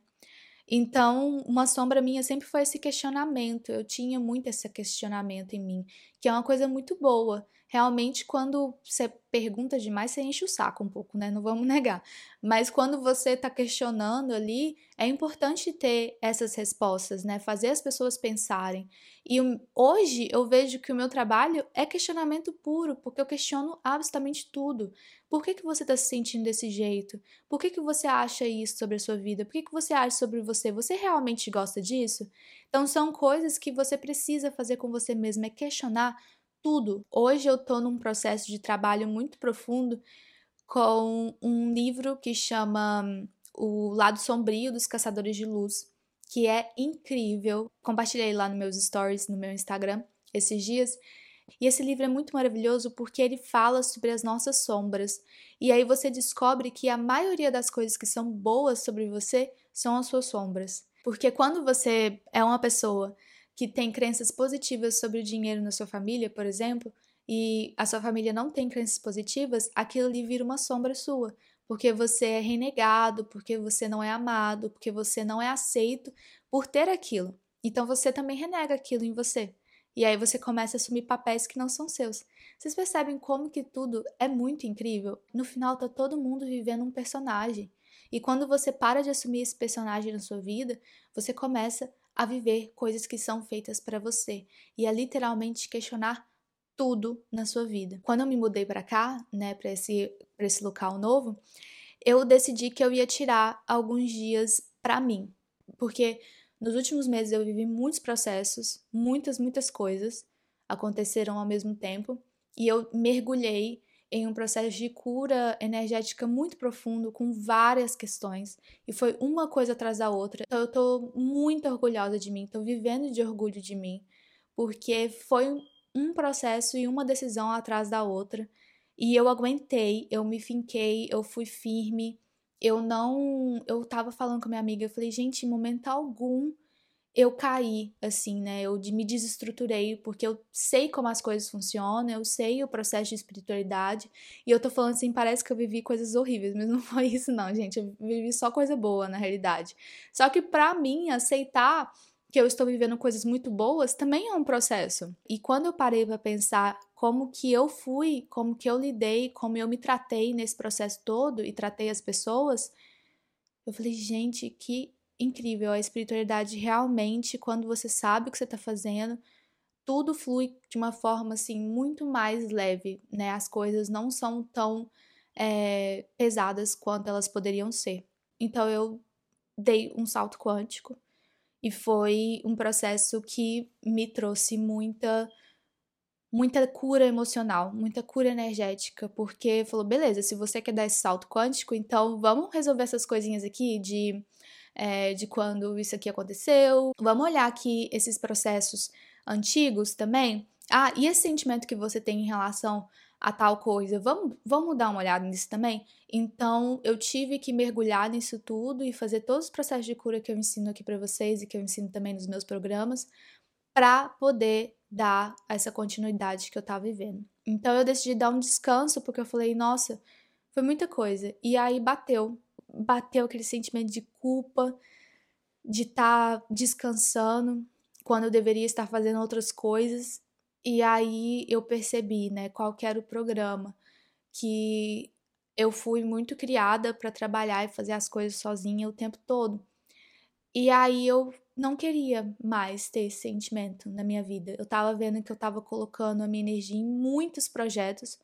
Então, 0.71 1.39
uma 1.47 1.67
sombra 1.67 2.01
minha 2.01 2.23
sempre 2.23 2.47
foi 2.47 2.63
esse 2.63 2.79
questionamento. 2.79 3.71
Eu 3.71 3.85
tinha 3.85 4.19
muito 4.19 4.47
esse 4.47 4.69
questionamento 4.69 5.55
em 5.55 5.61
mim, 5.61 5.85
que 6.21 6.29
é 6.29 6.33
uma 6.33 6.43
coisa 6.43 6.67
muito 6.69 6.97
boa 6.99 7.47
realmente 7.75 8.25
quando 8.25 8.73
você 8.85 9.09
pergunta 9.33 9.81
demais, 9.81 10.13
você 10.13 10.23
enche 10.23 10.45
o 10.45 10.49
saco 10.49 10.85
um 10.85 10.89
pouco, 10.89 11.19
né? 11.19 11.29
Não 11.29 11.43
vamos 11.43 11.67
negar. 11.67 12.01
Mas 12.41 12.71
quando 12.71 13.01
você 13.01 13.31
está 13.31 13.51
questionando 13.51 14.33
ali, 14.33 14.77
é 14.97 15.09
importante 15.09 15.73
ter 15.73 16.17
essas 16.23 16.55
respostas, 16.55 17.25
né? 17.25 17.41
Fazer 17.41 17.71
as 17.71 17.81
pessoas 17.81 18.17
pensarem. 18.17 18.89
E 19.29 19.41
hoje 19.75 20.29
eu 20.31 20.47
vejo 20.47 20.79
que 20.79 20.93
o 20.93 20.95
meu 20.95 21.09
trabalho 21.09 21.67
é 21.75 21.85
questionamento 21.85 22.53
puro, 22.53 22.95
porque 22.95 23.21
eu 23.21 23.27
questiono 23.27 23.77
absolutamente 23.83 24.49
tudo. 24.53 24.93
Por 25.35 25.43
que, 25.43 25.53
que 25.53 25.65
você 25.65 25.83
está 25.83 25.97
se 25.97 26.05
sentindo 26.05 26.45
desse 26.45 26.71
jeito? 26.71 27.21
Por 27.49 27.59
que, 27.59 27.69
que 27.69 27.81
você 27.81 28.07
acha 28.07 28.47
isso 28.47 28.79
sobre 28.79 28.95
a 28.95 29.01
sua 29.01 29.17
vida? 29.17 29.45
Por 29.45 29.51
que, 29.51 29.63
que 29.65 29.73
você 29.73 29.93
acha 29.93 30.17
sobre 30.17 30.41
você? 30.41 30.71
Você 30.71 30.95
realmente 30.95 31.51
gosta 31.51 31.83
disso? 31.83 32.31
Então 32.69 32.87
são 32.87 33.13
coisas 33.13 33.59
que 33.59 33.73
você 33.73 33.99
precisa 33.99 34.53
fazer 34.53 34.77
com 34.77 34.93
você 34.93 35.13
mesmo, 35.13 35.45
é 35.45 35.51
questionar 35.51 36.17
tudo. 36.63 37.05
Hoje 37.11 37.49
eu 37.49 37.57
estou 37.57 37.81
num 37.81 37.99
processo 37.99 38.47
de 38.47 38.61
trabalho 38.61 39.09
muito 39.09 39.37
profundo 39.37 40.01
com 40.69 41.35
um 41.43 41.73
livro 41.73 42.17
que 42.17 42.33
chama 42.33 43.03
hum, 43.03 43.27
O 43.55 43.89
Lado 43.89 44.21
Sombrio 44.21 44.71
dos 44.71 44.87
Caçadores 44.87 45.35
de 45.35 45.45
Luz, 45.45 45.91
que 46.29 46.47
é 46.47 46.71
incrível. 46.79 47.69
Compartilhei 47.83 48.33
lá 48.33 48.49
nos 48.49 48.57
meus 48.57 48.77
stories, 48.77 49.27
no 49.27 49.37
meu 49.37 49.51
Instagram, 49.51 50.05
esses 50.33 50.65
dias. 50.65 50.97
E 51.61 51.67
esse 51.67 51.83
livro 51.83 52.05
é 52.05 52.09
muito 52.09 52.33
maravilhoso 52.33 52.91
porque 52.91 53.23
ele 53.23 53.37
fala 53.37 53.83
sobre 53.83 54.11
as 54.11 54.23
nossas 54.23 54.65
sombras. 54.65 55.21
E 55.61 55.71
aí 55.71 55.85
você 55.85 56.11
descobre 56.11 56.71
que 56.71 56.89
a 56.89 56.97
maioria 56.97 57.51
das 57.51 57.71
coisas 57.71 57.97
que 57.97 58.07
são 58.07 58.31
boas 58.31 58.83
sobre 58.83 59.09
você 59.09 59.53
são 59.73 59.97
as 59.97 60.07
suas 60.07 60.27
sombras. 60.27 60.85
Porque 61.05 61.31
quando 61.31 61.65
você 61.65 62.21
é 62.33 62.43
uma 62.43 62.59
pessoa 62.59 63.15
que 63.57 63.69
tem 63.69 63.93
crenças 63.93 64.31
positivas 64.31 64.99
sobre 64.99 65.21
o 65.21 65.25
dinheiro 65.25 65.63
na 65.63 65.71
sua 65.71 65.87
família, 65.87 66.29
por 66.29 66.47
exemplo, 66.47 66.93
e 67.29 67.75
a 67.77 67.87
sua 67.87 68.01
família 68.01 68.33
não 68.33 68.51
tem 68.51 68.69
crenças 68.69 68.99
positivas, 68.99 69.71
aquilo 69.75 70.09
ali 70.09 70.27
vira 70.27 70.45
uma 70.45 70.59
sombra 70.59 70.95
sua, 70.95 71.35
porque 71.67 71.93
você 71.93 72.27
é 72.27 72.41
renegado, 72.41 73.25
porque 73.25 73.57
você 73.57 73.89
não 73.89 74.03
é 74.03 74.11
amado, 74.11 74.71
porque 74.71 74.91
você 74.91 75.25
não 75.25 75.41
é 75.41 75.49
aceito 75.49 76.13
por 76.51 76.67
ter 76.67 76.89
aquilo. 76.89 77.39
Então 77.63 77.87
você 77.87 78.13
também 78.13 78.37
renega 78.37 78.75
aquilo 78.75 79.05
em 79.05 79.13
você. 79.13 79.55
E 79.97 80.05
aí 80.05 80.17
você 80.17 80.39
começa 80.39 80.77
a 80.77 80.79
assumir 80.79 81.03
papéis 81.03 81.47
que 81.47 81.59
não 81.59 81.69
são 81.69 81.89
seus. 81.89 82.25
Vocês 82.59 82.75
percebem 82.75 83.19
como 83.19 83.51
que 83.51 83.63
tudo 83.63 84.03
é 84.19 84.27
muito 84.27 84.67
incrível? 84.67 85.21
No 85.33 85.45
final 85.45 85.77
tá 85.77 85.89
todo 85.89 86.21
mundo 86.21 86.45
vivendo 86.45 86.83
um 86.83 86.91
personagem. 86.91 87.71
E 88.11 88.21
quando 88.21 88.47
você 88.47 88.73
para 88.73 89.03
de 89.03 89.11
assumir 89.11 89.43
esse 89.43 89.57
personagem 89.57 90.13
na 90.13 90.19
sua 90.19 90.41
vida, 90.41 90.81
você 91.15 91.33
começa 91.33 91.93
a 92.15 92.25
viver 92.25 92.73
coisas 92.75 93.07
que 93.07 93.19
são 93.19 93.43
feitas 93.43 93.81
para 93.81 93.99
você 93.99 94.47
e 94.79 94.87
a 94.87 94.93
literalmente 94.93 95.69
questionar 95.69 96.29
tudo 96.77 97.23
na 97.31 97.47
sua 97.47 97.65
vida. 97.65 98.01
Quando 98.03 98.21
eu 98.21 98.27
me 98.27 98.37
mudei 98.37 98.65
para 98.65 98.83
cá, 98.83 99.25
né, 99.33 99.55
para 99.55 99.73
esse 99.73 100.13
para 100.37 100.47
esse 100.47 100.65
local 100.65 100.99
novo, 100.99 101.39
eu 102.05 102.25
decidi 102.25 102.71
que 102.71 102.85
eu 102.85 102.93
ia 102.93 103.07
tirar 103.07 103.63
alguns 103.67 104.11
dias 104.11 104.61
para 104.83 105.01
mim, 105.01 105.33
porque 105.79 106.21
nos 106.65 106.75
últimos 106.77 107.07
meses 107.07 107.31
eu 107.31 107.45
vivi 107.45 107.67
muitos 107.67 107.99
processos, 107.99 108.83
muitas 108.91 109.39
muitas 109.39 109.71
coisas 109.71 110.25
aconteceram 110.67 111.39
ao 111.39 111.47
mesmo 111.47 111.77
tempo 111.77 112.19
e 112.57 112.67
eu 112.67 112.89
mergulhei 112.91 113.83
em 114.11 114.27
um 114.27 114.33
processo 114.33 114.71
de 114.71 114.89
cura 114.89 115.59
energética 115.61 116.27
muito 116.27 116.57
profundo, 116.57 117.13
com 117.13 117.33
várias 117.33 117.95
questões, 117.95 118.57
e 118.87 118.93
foi 118.93 119.17
uma 119.21 119.49
coisa 119.49 119.73
atrás 119.73 119.99
da 119.99 120.09
outra. 120.09 120.45
Então, 120.47 120.61
eu 120.61 120.71
tô 120.71 121.13
muito 121.15 121.69
orgulhosa 121.69 122.19
de 122.19 122.31
mim, 122.31 122.47
tô 122.47 122.63
vivendo 122.63 123.11
de 123.11 123.21
orgulho 123.23 123.61
de 123.61 123.75
mim, 123.75 124.03
porque 124.55 125.09
foi 125.09 125.61
um 125.95 126.15
processo 126.15 126.79
e 126.79 126.87
uma 126.87 127.05
decisão 127.05 127.51
atrás 127.51 127.91
da 127.91 128.05
outra, 128.05 128.49
e 128.97 129.17
eu 129.17 129.29
aguentei, 129.29 130.07
eu 130.11 130.25
me 130.25 130.39
finquei, 130.39 131.09
eu 131.11 131.25
fui 131.25 131.45
firme, 131.45 132.21
eu 132.65 132.81
não. 132.81 133.63
Eu 133.67 133.85
tava 133.85 134.11
falando 134.11 134.41
com 134.41 134.49
a 134.49 134.51
minha 134.51 134.61
amiga, 134.61 134.85
eu 134.87 134.91
falei, 134.91 135.11
gente, 135.11 135.45
em 135.45 135.49
momento 135.49 135.89
algum 135.89 136.53
eu 137.15 137.31
caí, 137.31 137.95
assim, 138.03 138.41
né? 138.43 138.63
Eu 138.63 138.81
me 138.93 139.05
desestruturei, 139.05 139.97
porque 139.97 140.27
eu 140.27 140.43
sei 140.51 140.89
como 140.89 141.07
as 141.07 141.21
coisas 141.21 141.49
funcionam, 141.49 142.11
eu 142.11 142.25
sei 142.25 142.65
o 142.65 142.69
processo 142.69 143.11
de 143.11 143.15
espiritualidade, 143.15 144.11
e 144.45 144.51
eu 144.51 144.59
tô 144.59 144.69
falando 144.69 144.95
assim, 144.95 145.13
parece 145.13 145.45
que 145.45 145.53
eu 145.53 145.57
vivi 145.57 145.81
coisas 145.81 146.17
horríveis, 146.17 146.55
mas 146.57 146.67
não 146.69 146.81
foi 146.81 147.07
isso, 147.07 147.31
não, 147.31 147.55
gente. 147.55 147.79
Eu 147.79 147.95
vivi 148.01 148.33
só 148.33 148.51
coisa 148.51 148.75
boa, 148.75 149.09
na 149.09 149.19
realidade. 149.19 149.77
Só 150.13 150.29
que 150.29 150.43
para 150.43 150.75
mim, 150.75 151.11
aceitar 151.11 151.93
que 152.33 152.41
eu 152.41 152.47
estou 152.47 152.67
vivendo 152.67 152.99
coisas 152.99 153.25
muito 153.25 153.49
boas 153.49 153.95
também 153.95 154.29
é 154.29 154.35
um 154.35 154.43
processo. 154.43 155.15
E 155.29 155.39
quando 155.39 155.67
eu 155.67 155.73
parei 155.73 156.05
para 156.05 156.19
pensar 156.19 156.77
como 156.95 157.31
que 157.31 157.53
eu 157.53 157.69
fui, 157.69 158.27
como 158.31 158.55
que 158.55 158.71
eu 158.71 158.79
lidei, 158.79 159.31
como 159.31 159.57
eu 159.57 159.69
me 159.69 159.77
tratei 159.77 160.33
nesse 160.33 160.57
processo 160.57 161.01
todo 161.05 161.45
e 161.45 161.53
tratei 161.53 161.91
as 161.91 162.01
pessoas, 162.01 162.71
eu 163.67 163.73
falei, 163.73 163.93
gente, 163.93 164.51
que 164.51 164.95
incrível. 165.19 165.73
A 165.73 165.79
espiritualidade 165.79 166.59
realmente, 166.59 167.39
quando 167.39 167.67
você 167.67 167.89
sabe 167.89 168.29
o 168.29 168.33
que 168.33 168.39
você 168.39 168.45
está 168.45 168.59
fazendo, 168.59 169.19
tudo 169.85 170.15
flui 170.15 170.57
de 170.71 170.77
uma 170.77 170.93
forma 170.93 171.35
assim 171.35 171.61
muito 171.61 172.07
mais 172.07 172.51
leve, 172.51 173.03
né? 173.13 173.31
As 173.31 173.49
coisas 173.49 173.89
não 173.89 174.11
são 174.11 174.43
tão 174.45 174.91
é, 175.37 176.07
pesadas 176.17 176.75
quanto 176.75 177.09
elas 177.09 177.29
poderiam 177.29 177.71
ser. 177.71 178.07
Então 178.41 178.69
eu 178.69 179.01
dei 179.57 179.93
um 179.97 180.07
salto 180.07 180.39
quântico 180.39 180.99
e 181.63 181.71
foi 181.71 182.41
um 182.45 182.57
processo 182.57 183.21
que 183.23 183.71
me 183.85 184.07
trouxe 184.07 184.57
muita 184.57 185.31
muita 186.35 186.67
cura 186.67 187.07
emocional, 187.07 187.73
muita 187.73 188.03
cura 188.03 188.29
energética, 188.29 189.09
porque 189.09 189.65
falou, 189.67 189.87
beleza, 189.87 190.21
se 190.21 190.35
você 190.35 190.61
quer 190.61 190.73
dar 190.73 190.85
esse 190.85 191.01
salto 191.01 191.29
quântico, 191.29 191.77
então 191.77 192.19
vamos 192.19 192.53
resolver 192.53 192.83
essas 192.83 193.07
coisinhas 193.07 193.45
aqui 193.45 193.79
de 193.79 194.21
é, 194.75 195.15
de 195.15 195.29
quando 195.29 195.79
isso 195.79 195.95
aqui 195.95 196.09
aconteceu. 196.09 196.91
Vamos 197.01 197.27
olhar 197.27 197.47
aqui 197.47 197.89
esses 197.93 198.19
processos 198.19 198.91
antigos 199.25 199.95
também. 199.95 200.49
Ah, 200.69 200.93
e 200.97 201.07
esse 201.07 201.23
sentimento 201.23 201.69
que 201.69 201.77
você 201.77 202.01
tem 202.01 202.23
em 202.23 202.27
relação 202.27 202.89
a 203.21 203.31
tal 203.31 203.59
coisa, 203.59 204.01
vamos, 204.01 204.37
vamos 204.45 204.77
dar 204.77 204.91
uma 204.91 204.99
olhada 204.99 205.25
nisso 205.25 205.49
também? 205.49 205.87
Então, 206.13 206.81
eu 206.83 206.99
tive 206.99 207.39
que 207.39 207.53
mergulhar 207.53 208.11
nisso 208.11 208.41
tudo 208.41 208.83
e 208.83 208.93
fazer 208.93 209.21
todos 209.21 209.47
os 209.47 209.51
processos 209.51 209.87
de 209.87 209.95
cura 209.95 210.21
que 210.21 210.33
eu 210.33 210.37
ensino 210.37 210.71
aqui 210.71 210.83
para 210.83 210.99
vocês 210.99 211.43
e 211.43 211.47
que 211.47 211.57
eu 211.57 211.61
ensino 211.61 211.89
também 211.89 212.13
nos 212.13 212.27
meus 212.27 212.43
programas, 212.43 213.07
para 213.73 214.09
poder 214.09 214.75
dar 214.95 215.35
essa 215.49 215.73
continuidade 215.73 216.51
que 216.51 216.59
eu 216.59 216.63
tava 216.63 216.85
vivendo. 216.85 217.25
Então 217.47 217.75
eu 217.75 217.85
decidi 217.85 218.15
dar 218.15 218.31
um 218.31 218.39
descanso 218.39 219.01
porque 219.01 219.21
eu 219.21 219.27
falei, 219.27 219.55
nossa, 219.55 220.01
foi 220.53 220.63
muita 220.63 220.87
coisa. 220.87 221.35
E 221.43 221.57
aí 221.57 221.81
bateu, 221.81 222.39
bateu 222.73 223.25
aquele 223.25 223.45
sentimento 223.45 223.93
de 223.93 224.03
culpa, 224.21 224.79
de 225.65 225.83
estar 225.83 226.41
tá 226.41 226.47
descansando 226.51 227.67
quando 228.05 228.25
eu 228.25 228.31
deveria 228.31 228.65
estar 228.67 228.87
fazendo 228.87 229.21
outras 229.21 229.51
coisas. 229.51 230.23
E 230.65 230.81
aí 230.81 231.45
eu 231.49 231.61
percebi, 231.63 232.31
né, 232.31 232.49
qual 232.49 232.75
que 232.75 232.87
era 232.87 232.99
o 232.99 233.03
programa 233.03 233.75
que 234.33 235.11
eu 235.57 235.71
fui 235.71 236.03
muito 236.05 236.37
criada 236.37 236.93
para 236.95 237.11
trabalhar 237.11 237.65
e 237.65 237.69
fazer 237.69 237.93
as 237.93 238.09
coisas 238.09 238.39
sozinha 238.39 238.89
o 238.89 238.93
tempo 238.93 239.19
todo. 239.27 239.65
E 240.55 240.71
aí 240.71 241.07
eu 241.07 241.33
não 241.57 241.77
queria 241.77 242.35
mais 242.43 242.91
ter 242.91 243.03
esse 243.03 243.21
sentimento 243.21 243.89
na 243.89 244.03
minha 244.03 244.23
vida. 244.23 244.57
Eu 244.59 244.67
tava 244.67 244.95
vendo 244.95 245.23
que 245.23 245.31
eu 245.31 245.37
tava 245.37 245.63
colocando 245.63 246.23
a 246.23 246.27
minha 246.27 246.43
energia 246.43 246.77
em 246.77 246.85
muitos 246.85 247.49
projetos, 247.49 248.19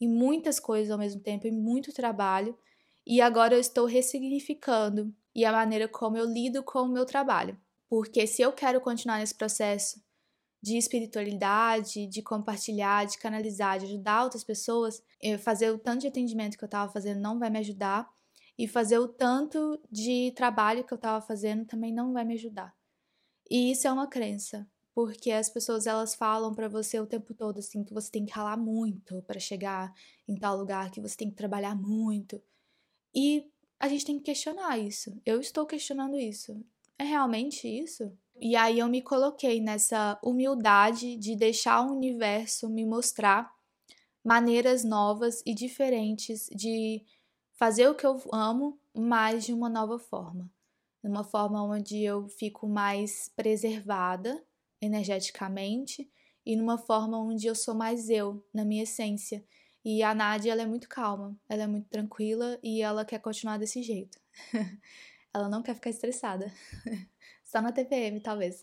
em 0.00 0.08
muitas 0.08 0.60
coisas 0.60 0.90
ao 0.90 0.98
mesmo 0.98 1.20
tempo, 1.20 1.46
em 1.46 1.52
muito 1.52 1.92
trabalho, 1.92 2.56
e 3.06 3.20
agora 3.20 3.54
eu 3.54 3.60
estou 3.60 3.86
ressignificando 3.86 5.14
e 5.34 5.44
a 5.44 5.52
maneira 5.52 5.88
como 5.88 6.16
eu 6.16 6.26
lido 6.26 6.62
com 6.62 6.80
o 6.80 6.88
meu 6.88 7.06
trabalho. 7.06 7.58
Porque 7.88 8.26
se 8.26 8.42
eu 8.42 8.52
quero 8.52 8.80
continuar 8.80 9.18
nesse 9.18 9.34
processo 9.34 10.04
de 10.60 10.76
espiritualidade, 10.76 12.06
de 12.08 12.20
compartilhar, 12.20 13.06
de 13.06 13.16
canalizar, 13.16 13.78
de 13.78 13.86
ajudar 13.86 14.24
outras 14.24 14.42
pessoas, 14.42 15.02
fazer 15.40 15.70
o 15.70 15.78
tanto 15.78 16.00
de 16.00 16.08
atendimento 16.08 16.58
que 16.58 16.64
eu 16.64 16.66
estava 16.66 16.92
fazendo 16.92 17.20
não 17.20 17.38
vai 17.38 17.48
me 17.48 17.60
ajudar 17.60 18.08
e 18.58 18.66
fazer 18.66 18.98
o 18.98 19.08
tanto 19.08 19.80
de 19.90 20.32
trabalho 20.34 20.84
que 20.84 20.92
eu 20.92 20.96
estava 20.96 21.24
fazendo 21.24 21.66
também 21.66 21.92
não 21.92 22.12
vai 22.12 22.24
me 22.24 22.34
ajudar. 22.34 22.74
E 23.50 23.70
isso 23.70 23.86
é 23.86 23.92
uma 23.92 24.06
crença, 24.06 24.68
porque 24.94 25.30
as 25.30 25.48
pessoas 25.48 25.86
elas 25.86 26.14
falam 26.14 26.54
para 26.54 26.68
você 26.68 26.98
o 26.98 27.06
tempo 27.06 27.34
todo 27.34 27.58
assim 27.58 27.84
que 27.84 27.92
você 27.94 28.10
tem 28.10 28.24
que 28.24 28.32
ralar 28.32 28.56
muito 28.56 29.22
para 29.22 29.38
chegar 29.38 29.92
em 30.26 30.36
tal 30.36 30.56
lugar, 30.56 30.90
que 30.90 31.00
você 31.00 31.16
tem 31.16 31.30
que 31.30 31.36
trabalhar 31.36 31.74
muito. 31.74 32.42
E 33.14 33.50
a 33.78 33.88
gente 33.88 34.04
tem 34.04 34.18
que 34.18 34.24
questionar 34.24 34.78
isso. 34.78 35.20
Eu 35.24 35.40
estou 35.40 35.66
questionando 35.66 36.18
isso. 36.18 36.58
É 36.98 37.04
realmente 37.04 37.68
isso? 37.68 38.10
E 38.40 38.56
aí 38.56 38.78
eu 38.78 38.88
me 38.88 39.00
coloquei 39.00 39.60
nessa 39.60 40.18
humildade 40.22 41.16
de 41.16 41.36
deixar 41.36 41.82
o 41.82 41.92
universo 41.92 42.68
me 42.68 42.84
mostrar 42.84 43.54
maneiras 44.24 44.82
novas 44.82 45.42
e 45.46 45.54
diferentes 45.54 46.48
de 46.52 47.04
fazer 47.56 47.88
o 47.88 47.94
que 47.94 48.06
eu 48.06 48.22
amo, 48.32 48.78
mas 48.94 49.44
de 49.44 49.52
uma 49.52 49.68
nova 49.68 49.98
forma. 49.98 50.50
Uma 51.02 51.24
forma 51.24 51.62
onde 51.62 52.02
eu 52.02 52.28
fico 52.28 52.68
mais 52.68 53.28
preservada 53.34 54.44
energeticamente 54.80 56.10
e 56.44 56.54
numa 56.54 56.78
forma 56.78 57.18
onde 57.18 57.46
eu 57.46 57.54
sou 57.54 57.74
mais 57.74 58.10
eu, 58.10 58.44
na 58.52 58.64
minha 58.64 58.82
essência. 58.82 59.44
E 59.84 60.02
a 60.02 60.14
Nádia, 60.14 60.52
ela 60.52 60.62
é 60.62 60.66
muito 60.66 60.88
calma, 60.88 61.38
ela 61.48 61.62
é 61.62 61.66
muito 61.66 61.88
tranquila 61.88 62.58
e 62.62 62.82
ela 62.82 63.04
quer 63.04 63.20
continuar 63.20 63.56
desse 63.56 63.82
jeito. 63.82 64.18
ela 65.32 65.48
não 65.48 65.62
quer 65.62 65.74
ficar 65.74 65.90
estressada. 65.90 66.52
Só 67.44 67.62
na 67.62 67.72
TPM, 67.72 68.20
talvez. 68.20 68.60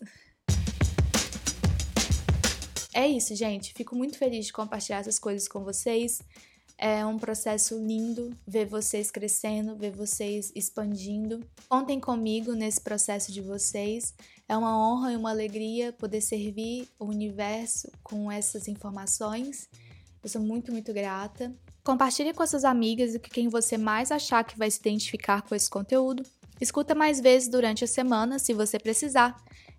É 2.92 3.08
isso, 3.08 3.34
gente. 3.34 3.72
Fico 3.72 3.96
muito 3.96 4.16
feliz 4.18 4.46
de 4.46 4.52
compartilhar 4.52 4.98
essas 4.98 5.18
coisas 5.18 5.48
com 5.48 5.64
vocês. 5.64 6.22
É 6.76 7.06
um 7.06 7.18
processo 7.18 7.78
lindo 7.78 8.34
ver 8.46 8.66
vocês 8.66 9.10
crescendo, 9.10 9.76
ver 9.76 9.92
vocês 9.92 10.52
expandindo. 10.54 11.40
Contem 11.68 12.00
comigo 12.00 12.52
nesse 12.52 12.80
processo 12.80 13.32
de 13.32 13.40
vocês. 13.40 14.12
É 14.48 14.56
uma 14.56 14.76
honra 14.76 15.12
e 15.12 15.16
uma 15.16 15.30
alegria 15.30 15.92
poder 15.92 16.20
servir 16.20 16.88
o 16.98 17.06
universo 17.06 17.90
com 18.02 18.30
essas 18.30 18.68
informações. 18.68 19.68
Eu 20.22 20.28
sou 20.28 20.42
muito, 20.42 20.72
muito 20.72 20.92
grata. 20.92 21.54
Compartilhe 21.84 22.32
com 22.32 22.46
suas 22.46 22.64
amigas 22.64 23.14
e 23.14 23.18
com 23.18 23.28
quem 23.28 23.48
você 23.48 23.78
mais 23.78 24.10
achar 24.10 24.42
que 24.42 24.58
vai 24.58 24.70
se 24.70 24.80
identificar 24.80 25.42
com 25.42 25.54
esse 25.54 25.70
conteúdo. 25.70 26.22
Escuta 26.60 26.94
mais 26.94 27.20
vezes 27.20 27.48
durante 27.48 27.84
a 27.84 27.86
semana, 27.86 28.38
se 28.38 28.52
você 28.54 28.78
precisar. 28.78 29.36